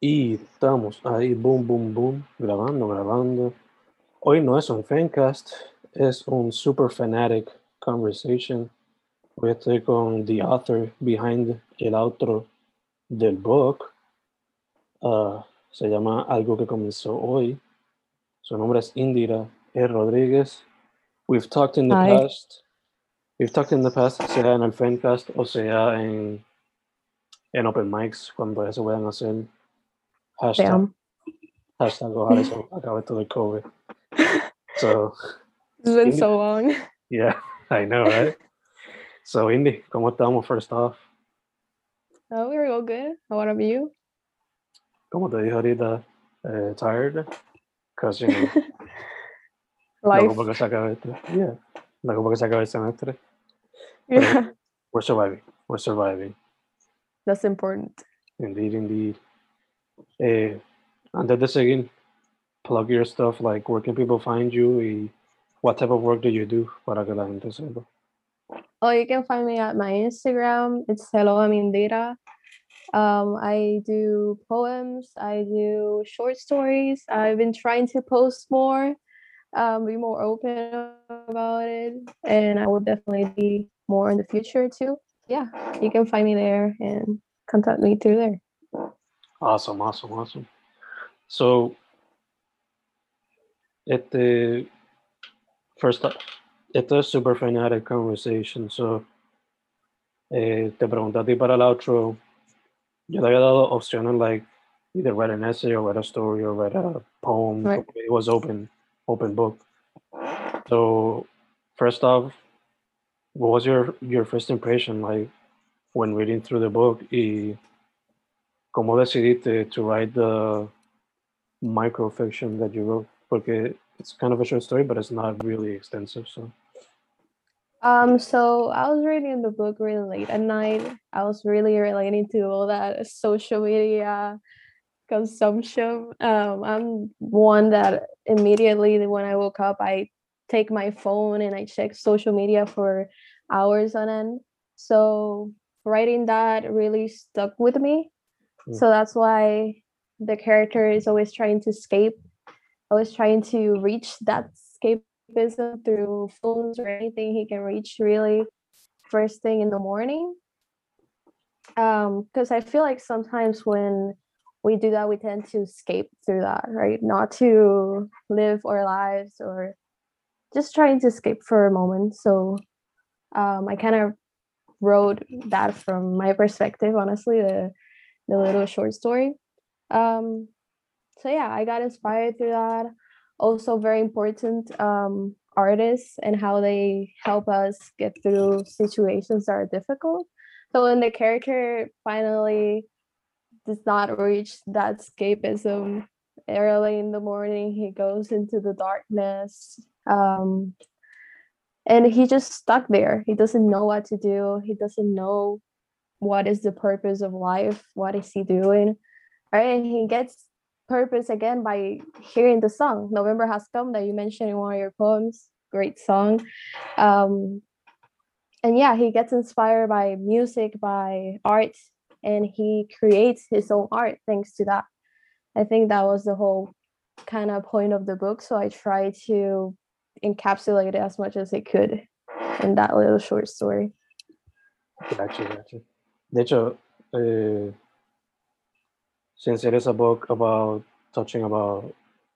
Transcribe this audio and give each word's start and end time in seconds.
Y 0.00 0.34
estamos 0.34 1.00
ahí, 1.04 1.32
boom, 1.32 1.66
boom, 1.66 1.94
boom, 1.94 2.26
grabando, 2.38 2.86
grabando. 2.88 3.54
Hoy 4.20 4.42
no 4.42 4.58
es 4.58 4.68
un 4.68 4.84
fancast, 4.84 5.52
es 5.94 6.28
un 6.28 6.52
super 6.52 6.90
fanatic 6.90 7.50
conversation. 7.78 8.68
Hoy 9.36 9.52
estoy 9.52 9.80
con 9.80 10.26
the 10.26 10.42
author 10.42 10.92
behind 11.00 11.58
el 11.78 11.94
outro 11.94 12.44
del 13.08 13.36
book. 13.36 13.90
Uh, 15.00 15.40
se 15.70 15.88
llama 15.88 16.26
Algo 16.28 16.58
que 16.58 16.66
comenzó 16.66 17.16
hoy. 17.16 17.58
Su 18.42 18.58
nombre 18.58 18.80
es 18.80 18.92
Indira 18.96 19.48
E. 19.72 19.86
Rodríguez. 19.86 20.62
We've 21.26 21.48
talked 21.48 21.78
in 21.78 21.88
the 21.88 21.96
Hi. 21.96 22.20
past. 22.20 22.62
We've 23.38 23.52
talked 23.52 23.72
in 23.72 23.82
the 23.82 23.90
past, 23.90 24.20
sea 24.28 24.54
en 24.54 24.62
el 24.62 24.72
fancast 24.72 25.30
o 25.34 25.46
sea 25.46 25.98
en, 26.00 26.44
en 27.54 27.66
open 27.66 27.90
mics, 27.90 28.30
cuando 28.36 28.62
ya 28.62 28.72
se 28.72 28.82
puedan 28.82 29.06
hacer. 29.06 29.46
Hashtag, 30.40 30.66
Damn. 30.66 30.94
hashtag 31.78 32.12
ojalá 32.16 32.40
eso 32.40 32.68
acabe 32.72 33.02
todo 33.02 33.20
el 33.20 33.28
COVID. 33.28 33.64
So, 34.78 35.14
It's 35.78 35.94
been 35.96 36.12
so 36.12 36.36
long. 36.36 36.74
yeah, 37.08 37.40
I 37.70 37.86
know, 37.86 38.04
right? 38.04 38.36
So, 39.24 39.50
Indy, 39.50 39.82
¿cómo 39.90 40.10
estamos 40.10 40.44
first 40.46 40.70
off? 40.70 40.96
Oh, 42.30 42.50
we 42.50 42.56
were 42.56 42.66
all 42.66 42.82
good. 42.82 43.16
What 43.28 43.48
about 43.48 43.62
you? 43.62 43.90
¿Cómo 45.10 45.30
te 45.30 45.38
dije 45.38 45.54
ahorita? 45.54 46.04
Eh, 46.44 46.74
tired? 46.76 47.26
Because, 47.96 48.20
you 48.20 48.28
know, 48.28 48.48
Life. 50.02 50.54
se 50.54 50.64
acabe 50.64 50.92
este. 50.92 51.08
Yeah, 51.34 51.54
se 52.36 52.44
acabe 52.44 52.60
el 52.60 52.66
semestre. 52.66 53.16
Yeah, 54.08 54.50
We're 54.92 55.00
surviving. 55.00 55.40
We're 55.68 55.78
surviving. 55.78 56.34
that's 57.24 57.44
important. 57.44 58.04
Indeed, 58.38 58.74
indeed. 58.74 59.16
Eh, 60.18 60.58
antes 61.12 61.38
de 61.38 61.48
seguir, 61.48 61.88
plug 62.64 62.90
your 62.90 63.04
stuff, 63.04 63.40
like 63.40 63.68
where 63.68 63.80
can 63.80 63.94
people 63.94 64.18
find 64.18 64.52
you 64.52 65.10
what 65.60 65.78
type 65.78 65.90
of 65.90 66.02
work 66.02 66.22
do 66.22 66.28
you 66.28 66.46
do 66.46 66.70
para 66.84 67.04
que 67.04 67.14
la 67.14 67.26
gente 67.26 67.50
sepa. 67.50 67.84
Oh, 68.82 68.90
you 68.90 69.06
can 69.06 69.24
find 69.24 69.46
me 69.46 69.58
at 69.58 69.76
my 69.76 69.90
Instagram. 69.90 70.84
It's 70.88 71.08
hello 71.12 71.36
Amindira. 71.36 72.14
Um, 72.94 73.36
I 73.42 73.80
do 73.84 74.38
poems. 74.48 75.10
I 75.18 75.42
do 75.42 76.04
short 76.06 76.36
stories. 76.36 77.02
I've 77.08 77.38
been 77.38 77.52
trying 77.52 77.88
to 77.88 78.02
post 78.02 78.46
more, 78.50 78.94
um, 79.56 79.86
be 79.86 79.96
more 79.96 80.22
open 80.22 80.92
about 81.10 81.64
it, 81.66 81.94
and 82.24 82.60
I 82.60 82.66
will 82.66 82.80
definitely 82.80 83.32
be 83.36 83.68
more 83.88 84.10
in 84.10 84.18
the 84.18 84.24
future 84.24 84.68
too. 84.68 84.96
Yeah, 85.28 85.46
you 85.82 85.90
can 85.90 86.06
find 86.06 86.24
me 86.24 86.34
there 86.34 86.76
and 86.78 87.20
contact 87.50 87.80
me 87.80 87.96
through 87.96 88.16
there. 88.16 88.40
Awesome, 89.40 89.80
awesome, 89.82 90.12
awesome. 90.12 90.46
So, 91.28 91.76
at 93.88 94.10
the 94.10 94.66
first, 95.78 96.04
esto 96.74 96.98
es 96.98 97.08
super 97.08 97.34
fanatic 97.34 97.84
conversation. 97.84 98.70
So, 98.70 99.04
eh, 100.30 100.72
te 100.78 100.88
pregunté 100.88 101.18
a 101.18 101.24
ti 101.24 101.34
para 101.34 101.54
el 101.54 101.62
outro. 101.62 102.16
Yo 103.08 103.20
te 103.20 103.26
había 103.26 103.40
dado 103.40 103.70
opciones 103.70 104.18
like 104.18 104.44
either 104.94 105.12
write 105.12 105.30
an 105.30 105.44
essay 105.44 105.74
or 105.74 105.82
write 105.82 105.98
a 105.98 106.02
story 106.02 106.42
or 106.42 106.54
write 106.54 106.74
a 106.74 107.02
poem. 107.22 107.64
Right. 107.64 107.84
It 107.94 108.10
was 108.10 108.28
open, 108.28 108.68
open 109.06 109.34
book. 109.34 109.60
So, 110.68 111.26
first 111.76 112.02
off, 112.02 112.32
what 113.34 113.50
was 113.50 113.66
your 113.66 113.94
your 114.00 114.24
first 114.24 114.50
impression 114.50 115.02
like 115.02 115.28
when 115.92 116.14
reading 116.14 116.40
through 116.40 116.60
the 116.60 116.70
book? 116.70 117.02
Y 117.12 117.56
cómo 118.76 118.94
decidiste 118.98 119.64
to 119.70 119.82
write 119.82 120.12
the 120.12 120.68
microfiction 121.64 122.58
that 122.58 122.74
you 122.74 122.84
wrote? 122.84 123.08
Porque 123.30 123.74
it's 123.98 124.12
kind 124.12 124.34
of 124.34 124.40
a 124.40 124.44
short 124.44 124.62
story, 124.62 124.84
but 124.84 124.98
it's 124.98 125.10
not 125.10 125.42
really 125.42 125.72
extensive. 125.72 126.28
So, 126.28 126.52
Um, 127.82 128.18
so 128.18 128.68
I 128.70 128.88
was 128.88 129.04
reading 129.04 129.42
the 129.42 129.50
book 129.50 129.76
really 129.78 130.08
late 130.08 130.28
at 130.28 130.40
night. 130.40 130.82
I 131.12 131.24
was 131.24 131.44
really 131.44 131.78
relating 131.78 132.26
to 132.32 132.40
all 132.42 132.66
that 132.66 133.06
social 133.06 133.60
media 133.60 134.40
consumption. 135.08 136.12
Um, 136.20 136.64
I'm 136.64 137.10
one 137.18 137.70
that 137.70 138.04
immediately 138.26 138.98
when 139.06 139.24
I 139.24 139.36
woke 139.36 139.60
up, 139.60 139.76
I 139.80 140.08
take 140.48 140.70
my 140.70 140.90
phone 140.90 141.40
and 141.40 141.54
I 141.54 141.64
check 141.64 141.94
social 141.94 142.32
media 142.32 142.66
for 142.66 143.08
hours 143.50 143.94
on 143.94 144.08
end. 144.08 144.40
So 144.74 145.52
writing 145.84 146.26
that 146.26 146.70
really 146.72 147.08
stuck 147.08 147.54
with 147.58 147.76
me. 147.76 148.10
Mm. 148.68 148.78
So 148.78 148.88
that's 148.88 149.14
why 149.14 149.82
the 150.18 150.36
character 150.36 150.90
is 150.90 151.06
always 151.06 151.32
trying 151.32 151.60
to 151.62 151.70
escape, 151.70 152.14
always 152.90 153.12
trying 153.12 153.42
to 153.42 153.80
reach 153.80 154.18
that 154.20 154.50
escapism 154.54 155.84
through 155.84 156.30
phones 156.40 156.78
or 156.78 156.88
anything 156.88 157.34
he 157.34 157.46
can 157.46 157.60
reach 157.60 157.96
really 157.98 158.44
first 159.10 159.42
thing 159.42 159.60
in 159.60 159.70
the 159.70 159.78
morning. 159.78 160.34
Um, 161.76 162.26
because 162.32 162.50
I 162.50 162.60
feel 162.60 162.82
like 162.82 163.00
sometimes 163.00 163.66
when 163.66 164.14
we 164.62 164.76
do 164.76 164.90
that, 164.92 165.08
we 165.08 165.16
tend 165.16 165.46
to 165.48 165.62
escape 165.62 166.08
through 166.24 166.40
that, 166.40 166.64
right? 166.68 166.98
Not 167.02 167.30
to 167.32 168.08
live 168.30 168.62
our 168.64 168.84
lives 168.84 169.34
or 169.40 169.74
just 170.54 170.74
trying 170.74 171.00
to 171.00 171.08
escape 171.08 171.42
for 171.42 171.66
a 171.66 171.72
moment. 171.72 172.14
So 172.16 172.56
um, 173.34 173.68
I 173.68 173.76
kind 173.76 173.94
of 173.94 174.12
wrote 174.80 175.22
that 175.46 175.74
from 175.74 176.16
my 176.16 176.32
perspective, 176.32 176.94
honestly, 176.96 177.40
the 177.40 177.72
the 178.28 178.38
little 178.38 178.66
short 178.66 178.94
story. 178.94 179.34
Um, 179.90 180.48
so 181.20 181.30
yeah, 181.30 181.48
I 181.50 181.64
got 181.64 181.82
inspired 181.82 182.38
through 182.38 182.50
that. 182.50 182.86
Also, 183.38 183.78
very 183.78 184.00
important 184.00 184.78
um, 184.80 185.34
artists 185.56 186.18
and 186.22 186.40
how 186.40 186.60
they 186.60 187.12
help 187.22 187.48
us 187.48 187.92
get 187.98 188.14
through 188.22 188.64
situations 188.66 189.46
that 189.46 189.52
are 189.52 189.66
difficult. 189.66 190.26
So 190.72 190.82
when 190.84 191.00
the 191.00 191.10
character 191.10 191.90
finally 192.04 192.86
does 193.66 193.80
not 193.86 194.18
reach 194.18 194.58
that 194.66 195.00
escapism 195.00 196.06
early 196.48 196.98
in 196.98 197.12
the 197.12 197.20
morning, 197.20 197.72
he 197.72 197.90
goes 197.90 198.32
into 198.32 198.60
the 198.60 198.74
darkness. 198.74 199.80
Um, 200.08 200.74
and 201.86 202.06
he 202.06 202.26
just 202.26 202.52
stuck 202.52 202.88
there. 202.88 203.22
He 203.26 203.34
doesn't 203.34 203.70
know 203.70 203.84
what 203.84 204.06
to 204.06 204.16
do. 204.16 204.60
He 204.64 204.74
doesn't 204.74 205.14
know 205.14 205.60
what 206.18 206.46
is 206.46 206.62
the 206.62 206.72
purpose 206.72 207.20
of 207.20 207.32
life. 207.32 207.84
What 207.94 208.14
is 208.14 208.30
he 208.32 208.42
doing? 208.42 208.96
Right? 209.52 209.76
And 209.76 209.86
he 209.86 210.06
gets 210.08 210.44
purpose 210.88 211.28
again 211.28 211.62
by 211.62 212.00
hearing 212.20 212.60
the 212.60 212.70
song 212.70 213.08
November 213.10 213.46
Has 213.46 213.66
Come 213.72 213.92
that 213.92 214.04
you 214.04 214.12
mentioned 214.12 214.50
in 214.50 214.56
one 214.56 214.74
of 214.74 214.78
your 214.78 214.94
poems. 214.98 215.48
Great 215.72 215.98
song. 215.98 216.46
Um, 216.96 217.62
and 218.62 218.78
yeah, 218.78 218.96
he 218.96 219.10
gets 219.10 219.32
inspired 219.32 219.88
by 219.88 220.16
music, 220.16 220.78
by 220.80 221.38
art, 221.44 221.76
and 222.22 222.46
he 222.46 222.88
creates 222.98 223.46
his 223.50 223.70
own 223.70 223.88
art 223.92 224.18
thanks 224.26 224.54
to 224.54 224.64
that. 224.66 224.84
I 225.54 225.64
think 225.64 225.88
that 225.88 226.04
was 226.04 226.24
the 226.24 226.34
whole 226.34 226.74
kind 227.26 227.50
of 227.50 227.64
point 227.64 227.92
of 227.92 228.06
the 228.06 228.16
book. 228.16 228.42
So 228.42 228.56
I 228.56 228.68
tried 228.68 229.14
to 229.26 229.76
encapsulate 230.24 230.88
it 230.88 230.94
as 230.94 231.18
much 231.18 231.36
as 231.36 231.52
I 231.52 231.60
could 231.60 232.02
in 232.62 232.74
that 232.76 232.96
little 232.96 233.18
short 233.18 233.48
story. 233.48 233.92
gotcha, 235.16 235.44
gotcha. 235.44 235.78
De 236.30 236.42
hecho, 236.42 236.76
eh, 237.14 237.72
since 239.36 239.64
it 239.64 239.74
is 239.74 239.86
a 239.86 239.92
book 239.92 240.26
about 240.28 240.82
touching 241.12 241.44
about 241.44 241.94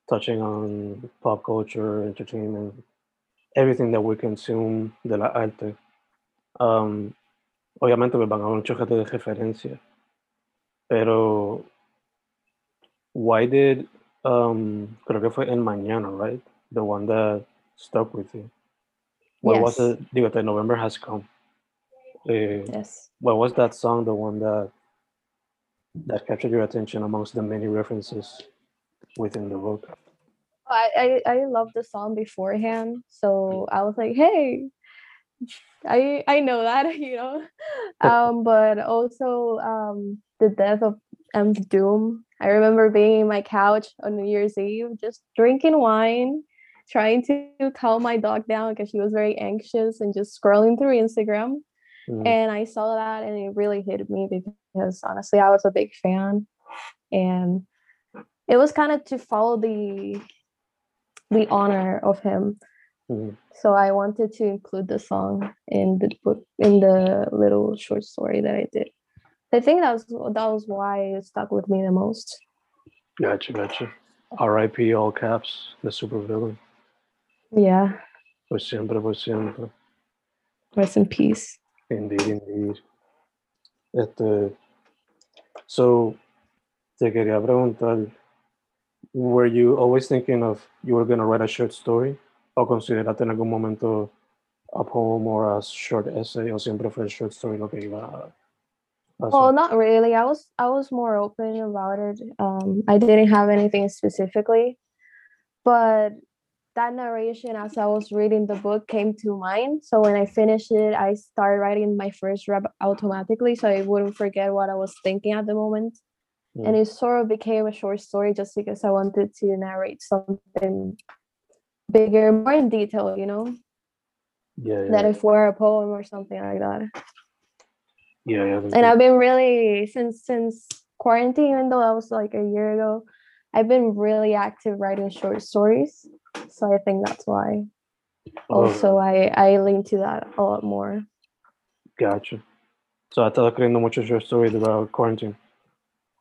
touching 0.09 0.41
on 0.41 1.11
pop 1.23 1.43
culture, 1.45 2.05
entertainment, 2.05 2.75
everything 3.57 3.91
that 3.93 4.01
we 4.01 4.17
consume 4.17 4.93
de 5.05 5.17
la 5.17 5.27
arte, 5.27 5.75
um, 6.59 7.15
obviamente 7.81 8.17
me 8.19 8.27
van 8.27 8.41
a 8.41 8.45
haber 8.45 8.57
muchos 8.57 8.89
de 8.89 9.05
referencia, 9.05 9.81
pero 10.89 11.65
why 13.13 13.47
did 13.47 13.87
um, 14.25 14.97
creo 15.05 15.21
que 15.21 15.31
fue 15.31 15.51
en 15.51 15.63
mañana, 15.63 16.11
right? 16.11 16.43
The 16.73 16.83
one 16.83 17.07
that 17.07 17.45
stuck 17.77 18.15
with 18.15 18.35
you. 18.35 18.51
What 19.41 19.61
was 19.61 19.79
it? 19.81 19.99
Digo, 20.15 20.31
the 20.31 20.43
November 20.43 20.77
has 20.77 20.99
come. 20.99 21.27
Eh, 22.29 22.63
Yes. 22.73 23.11
what 23.21 23.39
was 23.39 23.55
that 23.55 23.75
song? 23.75 24.05
The 24.05 24.15
one 24.15 24.39
that 24.41 24.71
that 26.07 26.27
captured 26.27 26.51
your 26.51 26.63
attention 26.63 27.03
amongst 27.03 27.35
the 27.35 27.43
many 27.43 27.67
references 27.67 28.43
within 29.17 29.49
the 29.49 29.57
book. 29.59 29.99
I, 30.69 31.21
I 31.27 31.33
I 31.33 31.45
loved 31.47 31.73
the 31.75 31.83
song 31.83 32.15
beforehand, 32.15 33.03
so 33.09 33.67
I 33.73 33.83
was 33.83 33.97
like, 33.97 34.15
hey, 34.15 34.69
I 35.85 36.23
I 36.29 36.41
know 36.41 36.63
that, 36.63 36.97
you 36.99 37.17
know. 37.17 37.43
Um, 38.03 38.45
but 38.45 38.79
also 38.79 39.59
um 39.59 40.19
the 40.39 40.49
death 40.49 40.83
of 40.83 40.95
MF 41.35 41.69
Doom. 41.69 42.25
I 42.41 42.49
remember 42.49 42.89
being 42.91 43.21
in 43.21 43.29
my 43.29 43.43
couch 43.43 43.89
on 44.03 44.17
New 44.17 44.31
Year's 44.31 44.57
Eve, 44.57 44.99
just 44.99 45.23
drinking 45.37 45.79
wine, 45.79 46.43
trying 46.89 47.23
to 47.25 47.71
calm 47.77 48.03
my 48.03 48.17
dog 48.17 48.47
down 48.47 48.73
because 48.73 48.89
she 48.91 49.01
was 49.01 49.13
very 49.13 49.37
anxious 49.37 50.01
and 50.01 50.15
just 50.15 50.39
scrolling 50.41 50.79
through 50.79 50.97
Instagram. 50.97 51.61
Mm, 52.11 52.27
And 52.27 52.51
I 52.51 52.65
saw 52.65 52.97
that 52.97 53.23
and 53.23 53.39
it 53.39 53.55
really 53.55 53.83
hit 53.83 54.09
me 54.11 54.29
because 54.31 55.01
honestly 55.05 55.39
I 55.39 55.51
was 55.51 55.65
a 55.65 55.71
big 55.71 55.95
fan 55.95 56.47
and 57.13 57.67
it 58.49 58.57
was 58.57 58.73
kind 58.73 58.91
of 58.93 59.05
to 59.07 59.19
follow 59.19 59.57
the 59.57 60.21
the 61.31 61.49
honor 61.49 61.99
of 62.03 62.19
him. 62.21 62.59
Mhm. 63.11 63.37
So 63.55 63.75
I 63.75 63.93
wanted 63.93 64.33
to 64.35 64.45
include 64.45 64.89
the 64.89 64.99
song 64.99 65.55
in 65.69 65.99
the 65.99 66.11
book 66.25 66.45
in 66.59 66.81
the 66.81 67.29
little 67.33 67.77
short 67.77 68.05
story 68.05 68.41
that 68.41 68.55
I 68.55 68.67
did. 68.73 68.91
I 69.53 69.61
think 69.61 69.81
that 69.83 69.93
was 69.93 70.07
that 70.07 70.47
was 70.51 70.65
why 70.67 70.99
it 71.17 71.25
stuck 71.25 71.51
with 71.53 71.69
me 71.69 71.83
the 71.83 71.93
most. 71.93 72.39
Gotcha, 73.21 73.53
gotcha. 73.53 73.93
R.I.P. 74.39 74.95
all 74.95 75.11
caps, 75.13 75.75
the 75.83 75.91
super 75.93 76.21
villain. 76.21 76.57
Yeah, 77.51 77.99
Por 78.49 78.61
siempre, 78.61 79.01
por 79.01 79.15
siempre. 79.15 79.71
rest 80.77 80.97
in 80.97 81.07
peace. 81.07 81.59
Indeed, 81.91 82.21
indeed. 82.23 82.77
Este, 83.93 84.57
so, 85.67 86.15
te 86.99 87.13
quería 87.13 87.41
preguntar, 87.41 88.07
were 89.13 89.47
you 89.47 89.77
always 89.77 90.07
thinking 90.07 90.43
of 90.43 90.65
you 90.85 90.95
were 90.95 91.05
going 91.05 91.19
to 91.19 91.25
write 91.25 91.41
a 91.41 91.49
short 91.49 91.73
story? 91.73 92.17
¿O 92.55 92.67
consideraste 92.67 93.23
en 93.23 93.31
algún 93.31 93.51
momento 93.51 94.11
a 94.73 94.85
poem 94.85 95.27
or 95.27 95.59
a 95.59 95.63
short 95.63 96.07
essay? 96.07 96.51
¿O 96.53 96.59
siempre 96.59 96.91
fue 96.91 97.05
el 97.05 97.11
short 97.11 97.33
story 97.33 97.59
lo 97.59 97.69
que 97.69 97.81
iba 97.81 98.05
a? 98.05 98.33
Well, 99.19 99.53
not 99.53 99.77
really. 99.77 100.15
I 100.15 100.25
was 100.25 100.49
I 100.59 100.69
was 100.69 100.91
more 100.91 101.17
open 101.17 101.61
about 101.61 101.99
it. 101.99 102.23
Um, 102.39 102.83
I 102.89 102.97
didn't 102.97 103.29
have 103.29 103.51
anything 103.51 103.89
specifically, 103.91 104.79
but 105.63 106.13
that 106.77 106.95
narration 106.95 107.57
as 107.57 107.77
I 107.77 107.87
was 107.87 108.13
reading 108.13 108.47
the 108.47 108.55
book 108.55 108.87
came 108.87 109.15
to 109.23 109.37
mind. 109.37 109.85
So 109.85 110.01
when 110.01 110.15
I 110.15 110.27
finished 110.27 110.71
it, 110.71 110.95
I 110.95 111.15
started 111.15 111.61
writing 111.61 111.97
my 111.97 112.11
first 112.11 112.49
rap 112.49 112.65
automatically, 112.81 113.57
so 113.57 113.69
I 113.69 113.83
wouldn't 113.83 114.17
forget 114.17 114.53
what 114.53 114.71
I 114.71 114.75
was 114.75 114.95
thinking 115.03 115.33
at 115.33 115.47
the 115.47 115.55
moment. 115.55 115.99
Mm. 116.57 116.69
And 116.69 116.77
it 116.77 116.87
sort 116.87 117.23
of 117.23 117.29
became 117.29 117.67
a 117.67 117.73
short 117.73 118.01
story 118.01 118.35
just 118.35 118.55
because 118.57 118.85
I 118.85 118.91
wanted 118.91 119.35
to 119.37 119.57
narrate 119.57 120.03
something 120.03 120.97
bigger, 121.91 122.33
more 122.33 122.53
in 122.53 122.69
detail, 122.69 123.17
you 123.17 123.27
know, 123.27 123.55
yeah, 124.57 124.85
yeah, 124.85 124.91
that 124.91 125.05
if 125.05 125.25
were 125.25 125.49
a 125.49 125.53
poem 125.53 125.91
or 125.91 126.05
something 126.05 126.41
like 126.41 126.61
that. 126.61 126.83
yeah, 128.27 128.45
yeah. 128.45 128.61
and 128.75 128.87
I've 128.87 128.99
been 128.99 129.15
really 129.15 129.87
since 129.87 130.25
since 130.25 130.67
quarantine, 130.99 131.53
even 131.53 131.69
though 131.69 131.81
that 131.81 131.95
was 131.95 132.11
like 132.11 132.35
a 132.35 132.45
year 132.45 132.75
ago, 132.75 133.05
I've 133.53 133.69
been 133.69 133.97
really 133.97 134.35
active 134.35 134.79
writing 134.79 135.11
short 135.11 135.43
stories. 135.43 136.07
So 136.51 136.73
I 136.73 136.79
think 136.79 137.07
that's 137.07 137.27
why. 137.27 137.65
Oh, 138.49 138.65
Also, 138.65 138.97
I 138.99 139.33
I 139.35 139.59
lean 139.61 139.83
to 139.85 139.99
that 139.99 140.29
a 140.37 140.43
lot 140.43 140.63
more. 140.63 141.03
Gotcha. 141.99 142.43
So, 143.13 143.27
estado 143.27 143.49
escribiendo 143.49 143.81
muchos 143.81 144.09
your 144.09 144.21
stories 144.21 144.55
about 144.55 144.93
quarantine. 144.93 145.37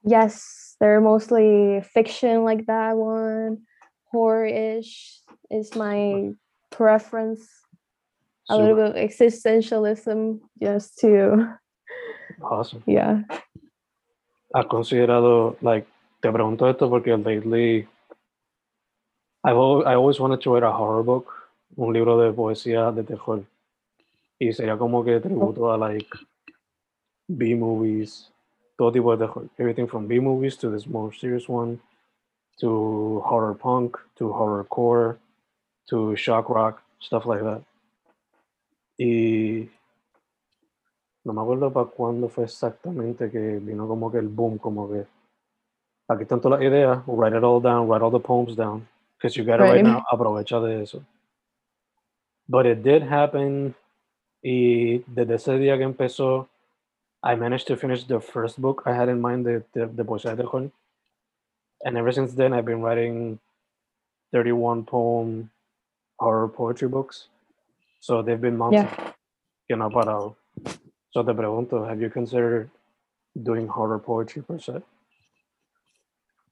Yes, 0.03 0.75
they're 0.79 1.01
mostly 1.01 1.81
fiction 1.93 2.43
like 2.43 2.65
that 2.65 2.97
one. 2.97 3.59
Horror-ish 4.11 5.21
is 5.51 5.75
my 5.75 6.31
preference. 6.71 7.47
A 8.49 8.57
little 8.57 8.75
bit 8.75 8.85
of 8.89 8.95
existentialism, 8.95 10.39
just 10.59 10.97
to 10.99 11.53
awesome. 12.41 12.81
yeah. 12.87 13.21
¿Has 14.55 14.65
considerado, 14.65 15.55
like, 15.61 15.85
te 16.21 16.31
pregunto 16.31 16.67
esto 16.67 16.89
porque 16.89 17.15
lately, 17.15 17.87
I've 19.43 19.55
al- 19.55 19.87
I 19.87 19.95
always 19.95 20.19
wanted 20.19 20.41
to 20.41 20.53
write 20.53 20.63
a 20.63 20.71
horror 20.71 21.03
book, 21.03 21.31
un 21.77 21.93
libro 21.93 22.17
de 22.17 22.33
poesía 22.33 22.91
de 22.93 23.03
terror. 23.03 23.43
Y 24.39 24.51
sería 24.53 24.77
como 24.77 25.03
que 25.03 25.19
tributo 25.19 25.71
a, 25.71 25.77
like, 25.77 26.09
B-movies, 27.27 28.31
todo 28.77 28.91
tipo 28.91 29.15
de 29.15 29.25
terror. 29.25 29.49
Everything 29.57 29.87
from 29.87 30.07
B-movies 30.07 30.57
to 30.57 30.69
this 30.69 30.87
more 30.87 31.13
serious 31.13 31.47
one, 31.47 31.79
to 32.59 33.21
horror 33.25 33.53
punk, 33.55 33.97
to 34.15 34.31
horror 34.33 34.63
core, 34.65 35.17
to 35.87 36.15
shock 36.15 36.49
rock, 36.49 36.81
stuff 36.99 37.25
like 37.25 37.43
that. 37.43 37.61
Y 38.97 39.69
no 41.23 41.33
me 41.33 41.41
acuerdo 41.41 41.71
para 41.71 41.85
cuándo 41.85 42.27
fue 42.27 42.43
exactamente 42.45 43.29
que 43.31 43.59
vino 43.59 43.87
como 43.87 44.11
que 44.11 44.17
el 44.17 44.27
boom, 44.27 44.57
como 44.57 44.89
que 44.89 45.05
aquí 46.09 46.23
están 46.23 46.41
todas 46.41 46.59
las 46.59 46.67
ideas, 46.69 47.03
write 47.07 47.37
it 47.37 47.43
all 47.43 47.61
down, 47.61 47.87
write 47.87 48.03
all 48.03 48.11
the 48.11 48.19
poems 48.19 48.55
down, 48.55 48.85
because 49.19 49.35
you 49.35 49.43
got 49.43 49.59
it 49.59 49.63
right 49.63 49.73
Right. 49.75 49.83
now, 49.83 50.03
aprovecha 50.11 50.59
de 50.61 50.81
eso. 50.81 51.03
But 52.47 52.65
it 52.65 52.81
did 52.83 53.03
happen, 53.03 53.75
y 54.41 55.03
desde 55.13 55.35
ese 55.35 55.59
día 55.59 55.77
que 55.77 55.83
empezó, 55.85 56.47
I 57.21 57.35
managed 57.35 57.67
to 57.67 57.75
finish 57.75 58.05
the 58.05 58.21
first 58.21 58.59
book 58.61 58.83
I 58.85 58.93
had 58.93 59.09
in 59.09 59.19
mind, 59.21 59.45
the, 59.45 59.63
poesía 60.03 60.35
de 60.35 60.43
terror. 60.43 60.71
And 61.83 61.97
ever 61.97 62.11
since 62.13 62.33
then, 62.33 62.53
I've 62.53 62.65
been 62.65 62.81
writing 62.81 63.39
31 64.31 64.85
poem 64.85 65.49
horror 66.17 66.47
poetry 66.47 66.87
books. 66.87 67.27
So 67.99 68.21
they've 68.21 68.39
been 68.39 68.57
months 68.57 68.75
Yeah. 68.75 69.13
que 69.67 69.75
no 69.75 69.85
ha 69.85 69.89
parado. 69.89 70.35
So 71.11 71.23
te 71.23 71.33
pregunto, 71.33 71.85
have 71.87 72.01
you 72.01 72.09
considered 72.09 72.69
doing 73.43 73.67
horror 73.67 73.99
poetry 73.99 74.41
per 74.43 74.59
se? 74.59 74.81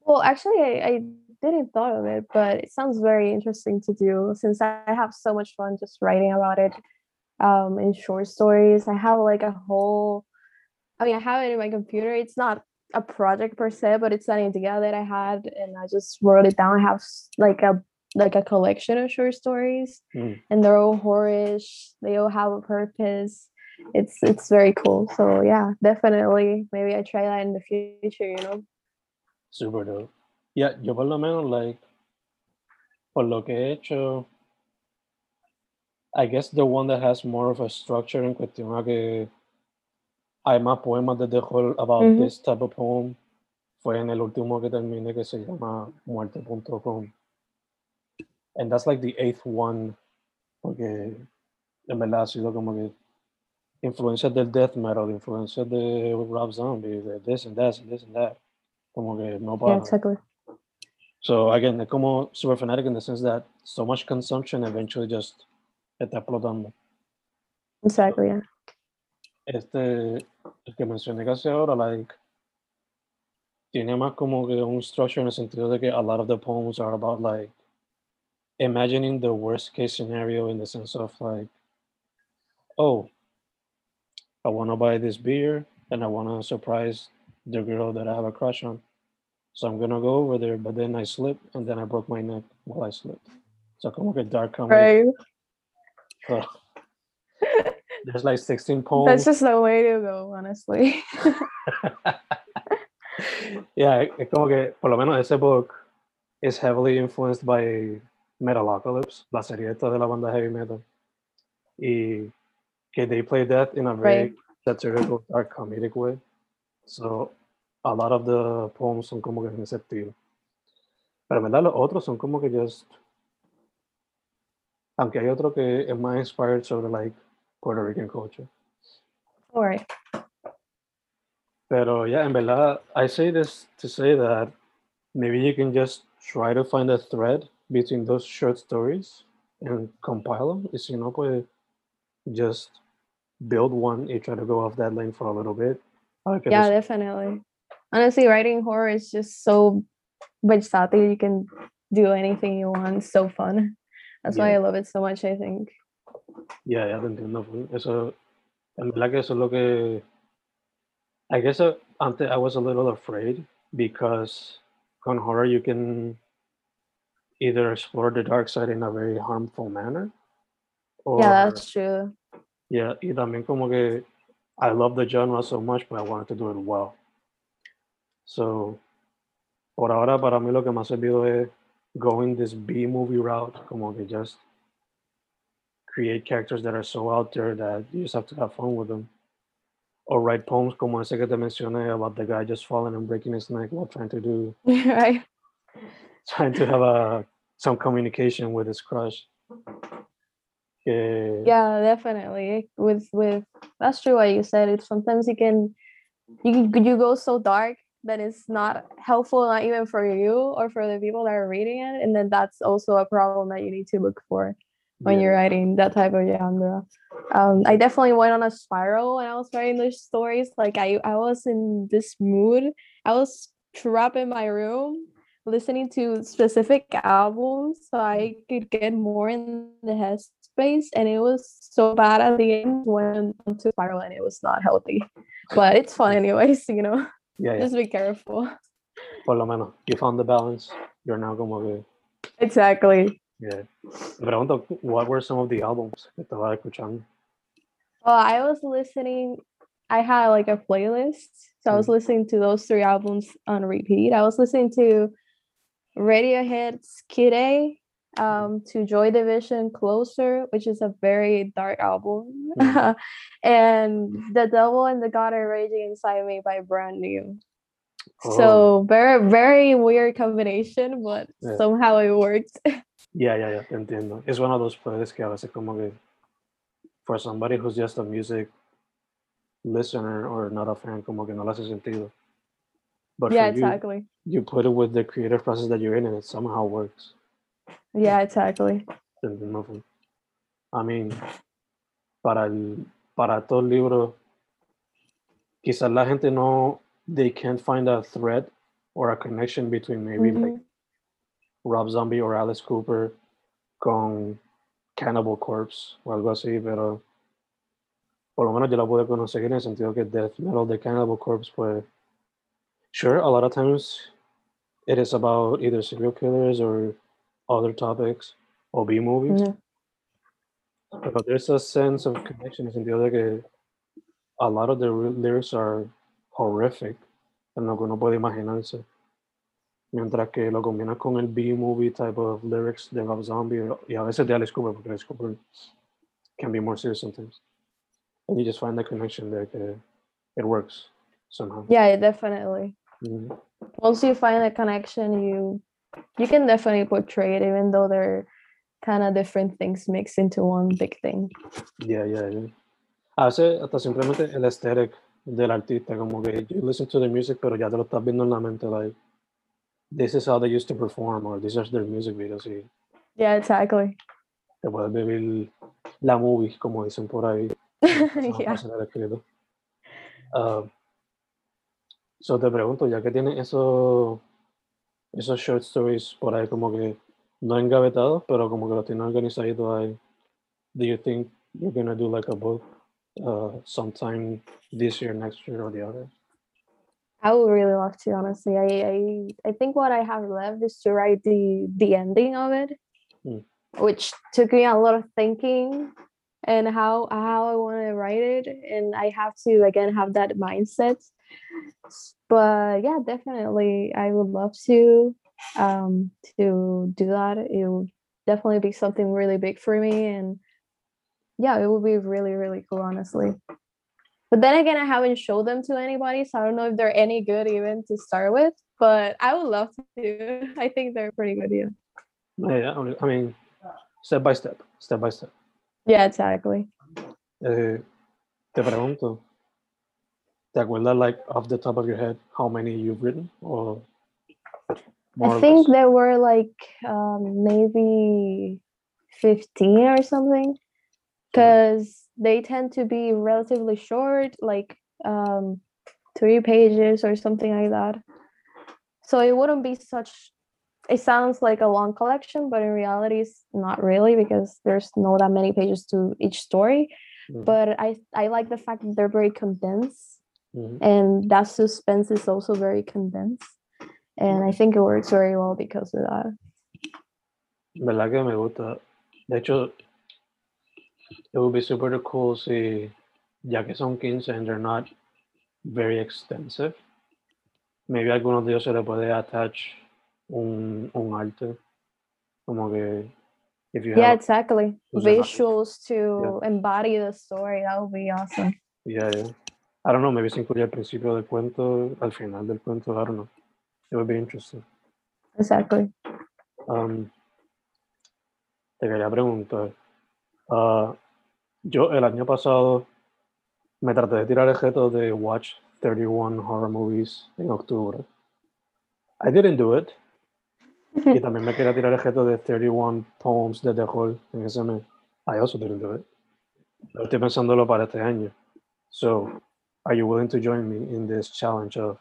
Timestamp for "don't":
416.44-416.58, 489.94-490.02, 493.06-493.14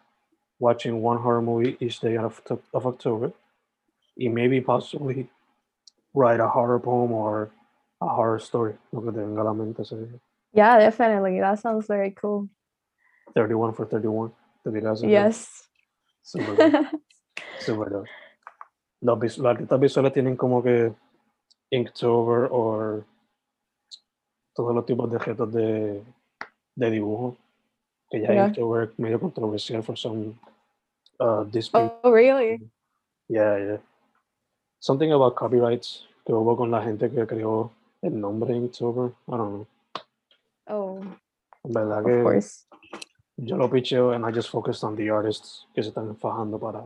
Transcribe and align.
watching 0.59 1.01
one 1.03 1.19
horror 1.19 1.41
movie 1.41 1.77
each 1.79 2.01
day 2.01 2.17
of, 2.17 2.43
of 2.75 2.87
October? 2.87 3.33
Y 4.19 4.29
maybe 4.29 4.61
possibly 4.61 5.29
write 6.13 6.41
a 6.41 6.49
horror 6.49 6.81
poem 6.81 7.13
or 7.13 7.51
a 8.01 8.09
horror 8.09 8.41
story. 8.41 8.75
Lo 8.93 9.01
que 9.03 9.13
te 9.13 9.21
venga 9.21 9.43
a 9.43 9.45
la 9.45 9.53
mente 9.55 9.83
ese 9.83 9.93
día. 9.93 10.19
Yeah, 10.53 10.79
definitely. 10.79 11.39
That 11.39 11.61
sounds 11.61 11.87
very 11.87 12.11
cool. 12.11 12.49
31 13.35 13.75
for 13.75 13.87
31. 13.87 14.33
Te 14.65 14.71
tiras 14.71 15.03
ese. 15.03 15.11
Yes. 15.11 15.69
Super 16.23 16.57
dope, 16.57 17.01
super 17.61 17.91
dope. 17.91 18.09
Los, 19.01 19.39
los 19.39 19.47
artistas 19.47 19.79
visuales 19.79 20.13
tienen 20.13 20.37
como 20.37 20.61
que 20.61 20.93
Inktober 21.71 22.49
o 22.51 23.05
todos 24.55 24.75
los 24.75 24.87
tipos 24.87 25.09
de 25.11 25.17
objetos 25.17 25.53
de, 25.53 26.03
de 26.75 26.91
dibujo. 26.91 27.37
Que 28.11 28.21
ya 28.21 28.33
Yeah. 28.33 28.47
Inktober 28.49 28.91
es 28.91 28.99
medio 28.99 29.19
controversial 29.21 29.83
for 29.83 29.97
some 29.97 30.39
uh, 31.21 31.45
dispute. 31.45 31.91
oh, 32.05 32.11
really? 32.13 32.61
Yeah, 33.29 33.59
yeah. 33.59 33.79
Something 34.81 35.13
about 35.13 35.35
copyrights 35.35 36.05
que 36.25 36.33
hubo 36.35 36.57
con 36.57 36.71
la 36.71 36.83
gente 36.83 37.11
que 37.11 37.27
creó 37.27 37.71
el 38.03 38.21
nombre 38.21 38.55
Inktober. 38.55 39.13
I 39.29 39.37
don't 39.37 39.51
know. 39.53 39.67
Oh, 40.69 41.01
En 41.65 41.73
verdad 41.73 42.01
of 42.01 42.07
que 42.07 42.23
course. 42.23 42.67
yo 43.37 43.57
lo 43.57 43.69
picheo 43.69 44.13
and 44.15 44.25
I 44.25 44.31
just 44.33 44.51
focused 44.51 44.85
on 44.85 44.97
the 44.97 45.11
artists 45.11 45.67
que 45.75 45.83
se 45.83 45.91
están 45.91 46.17
fajando 46.17 46.59
para 46.61 46.85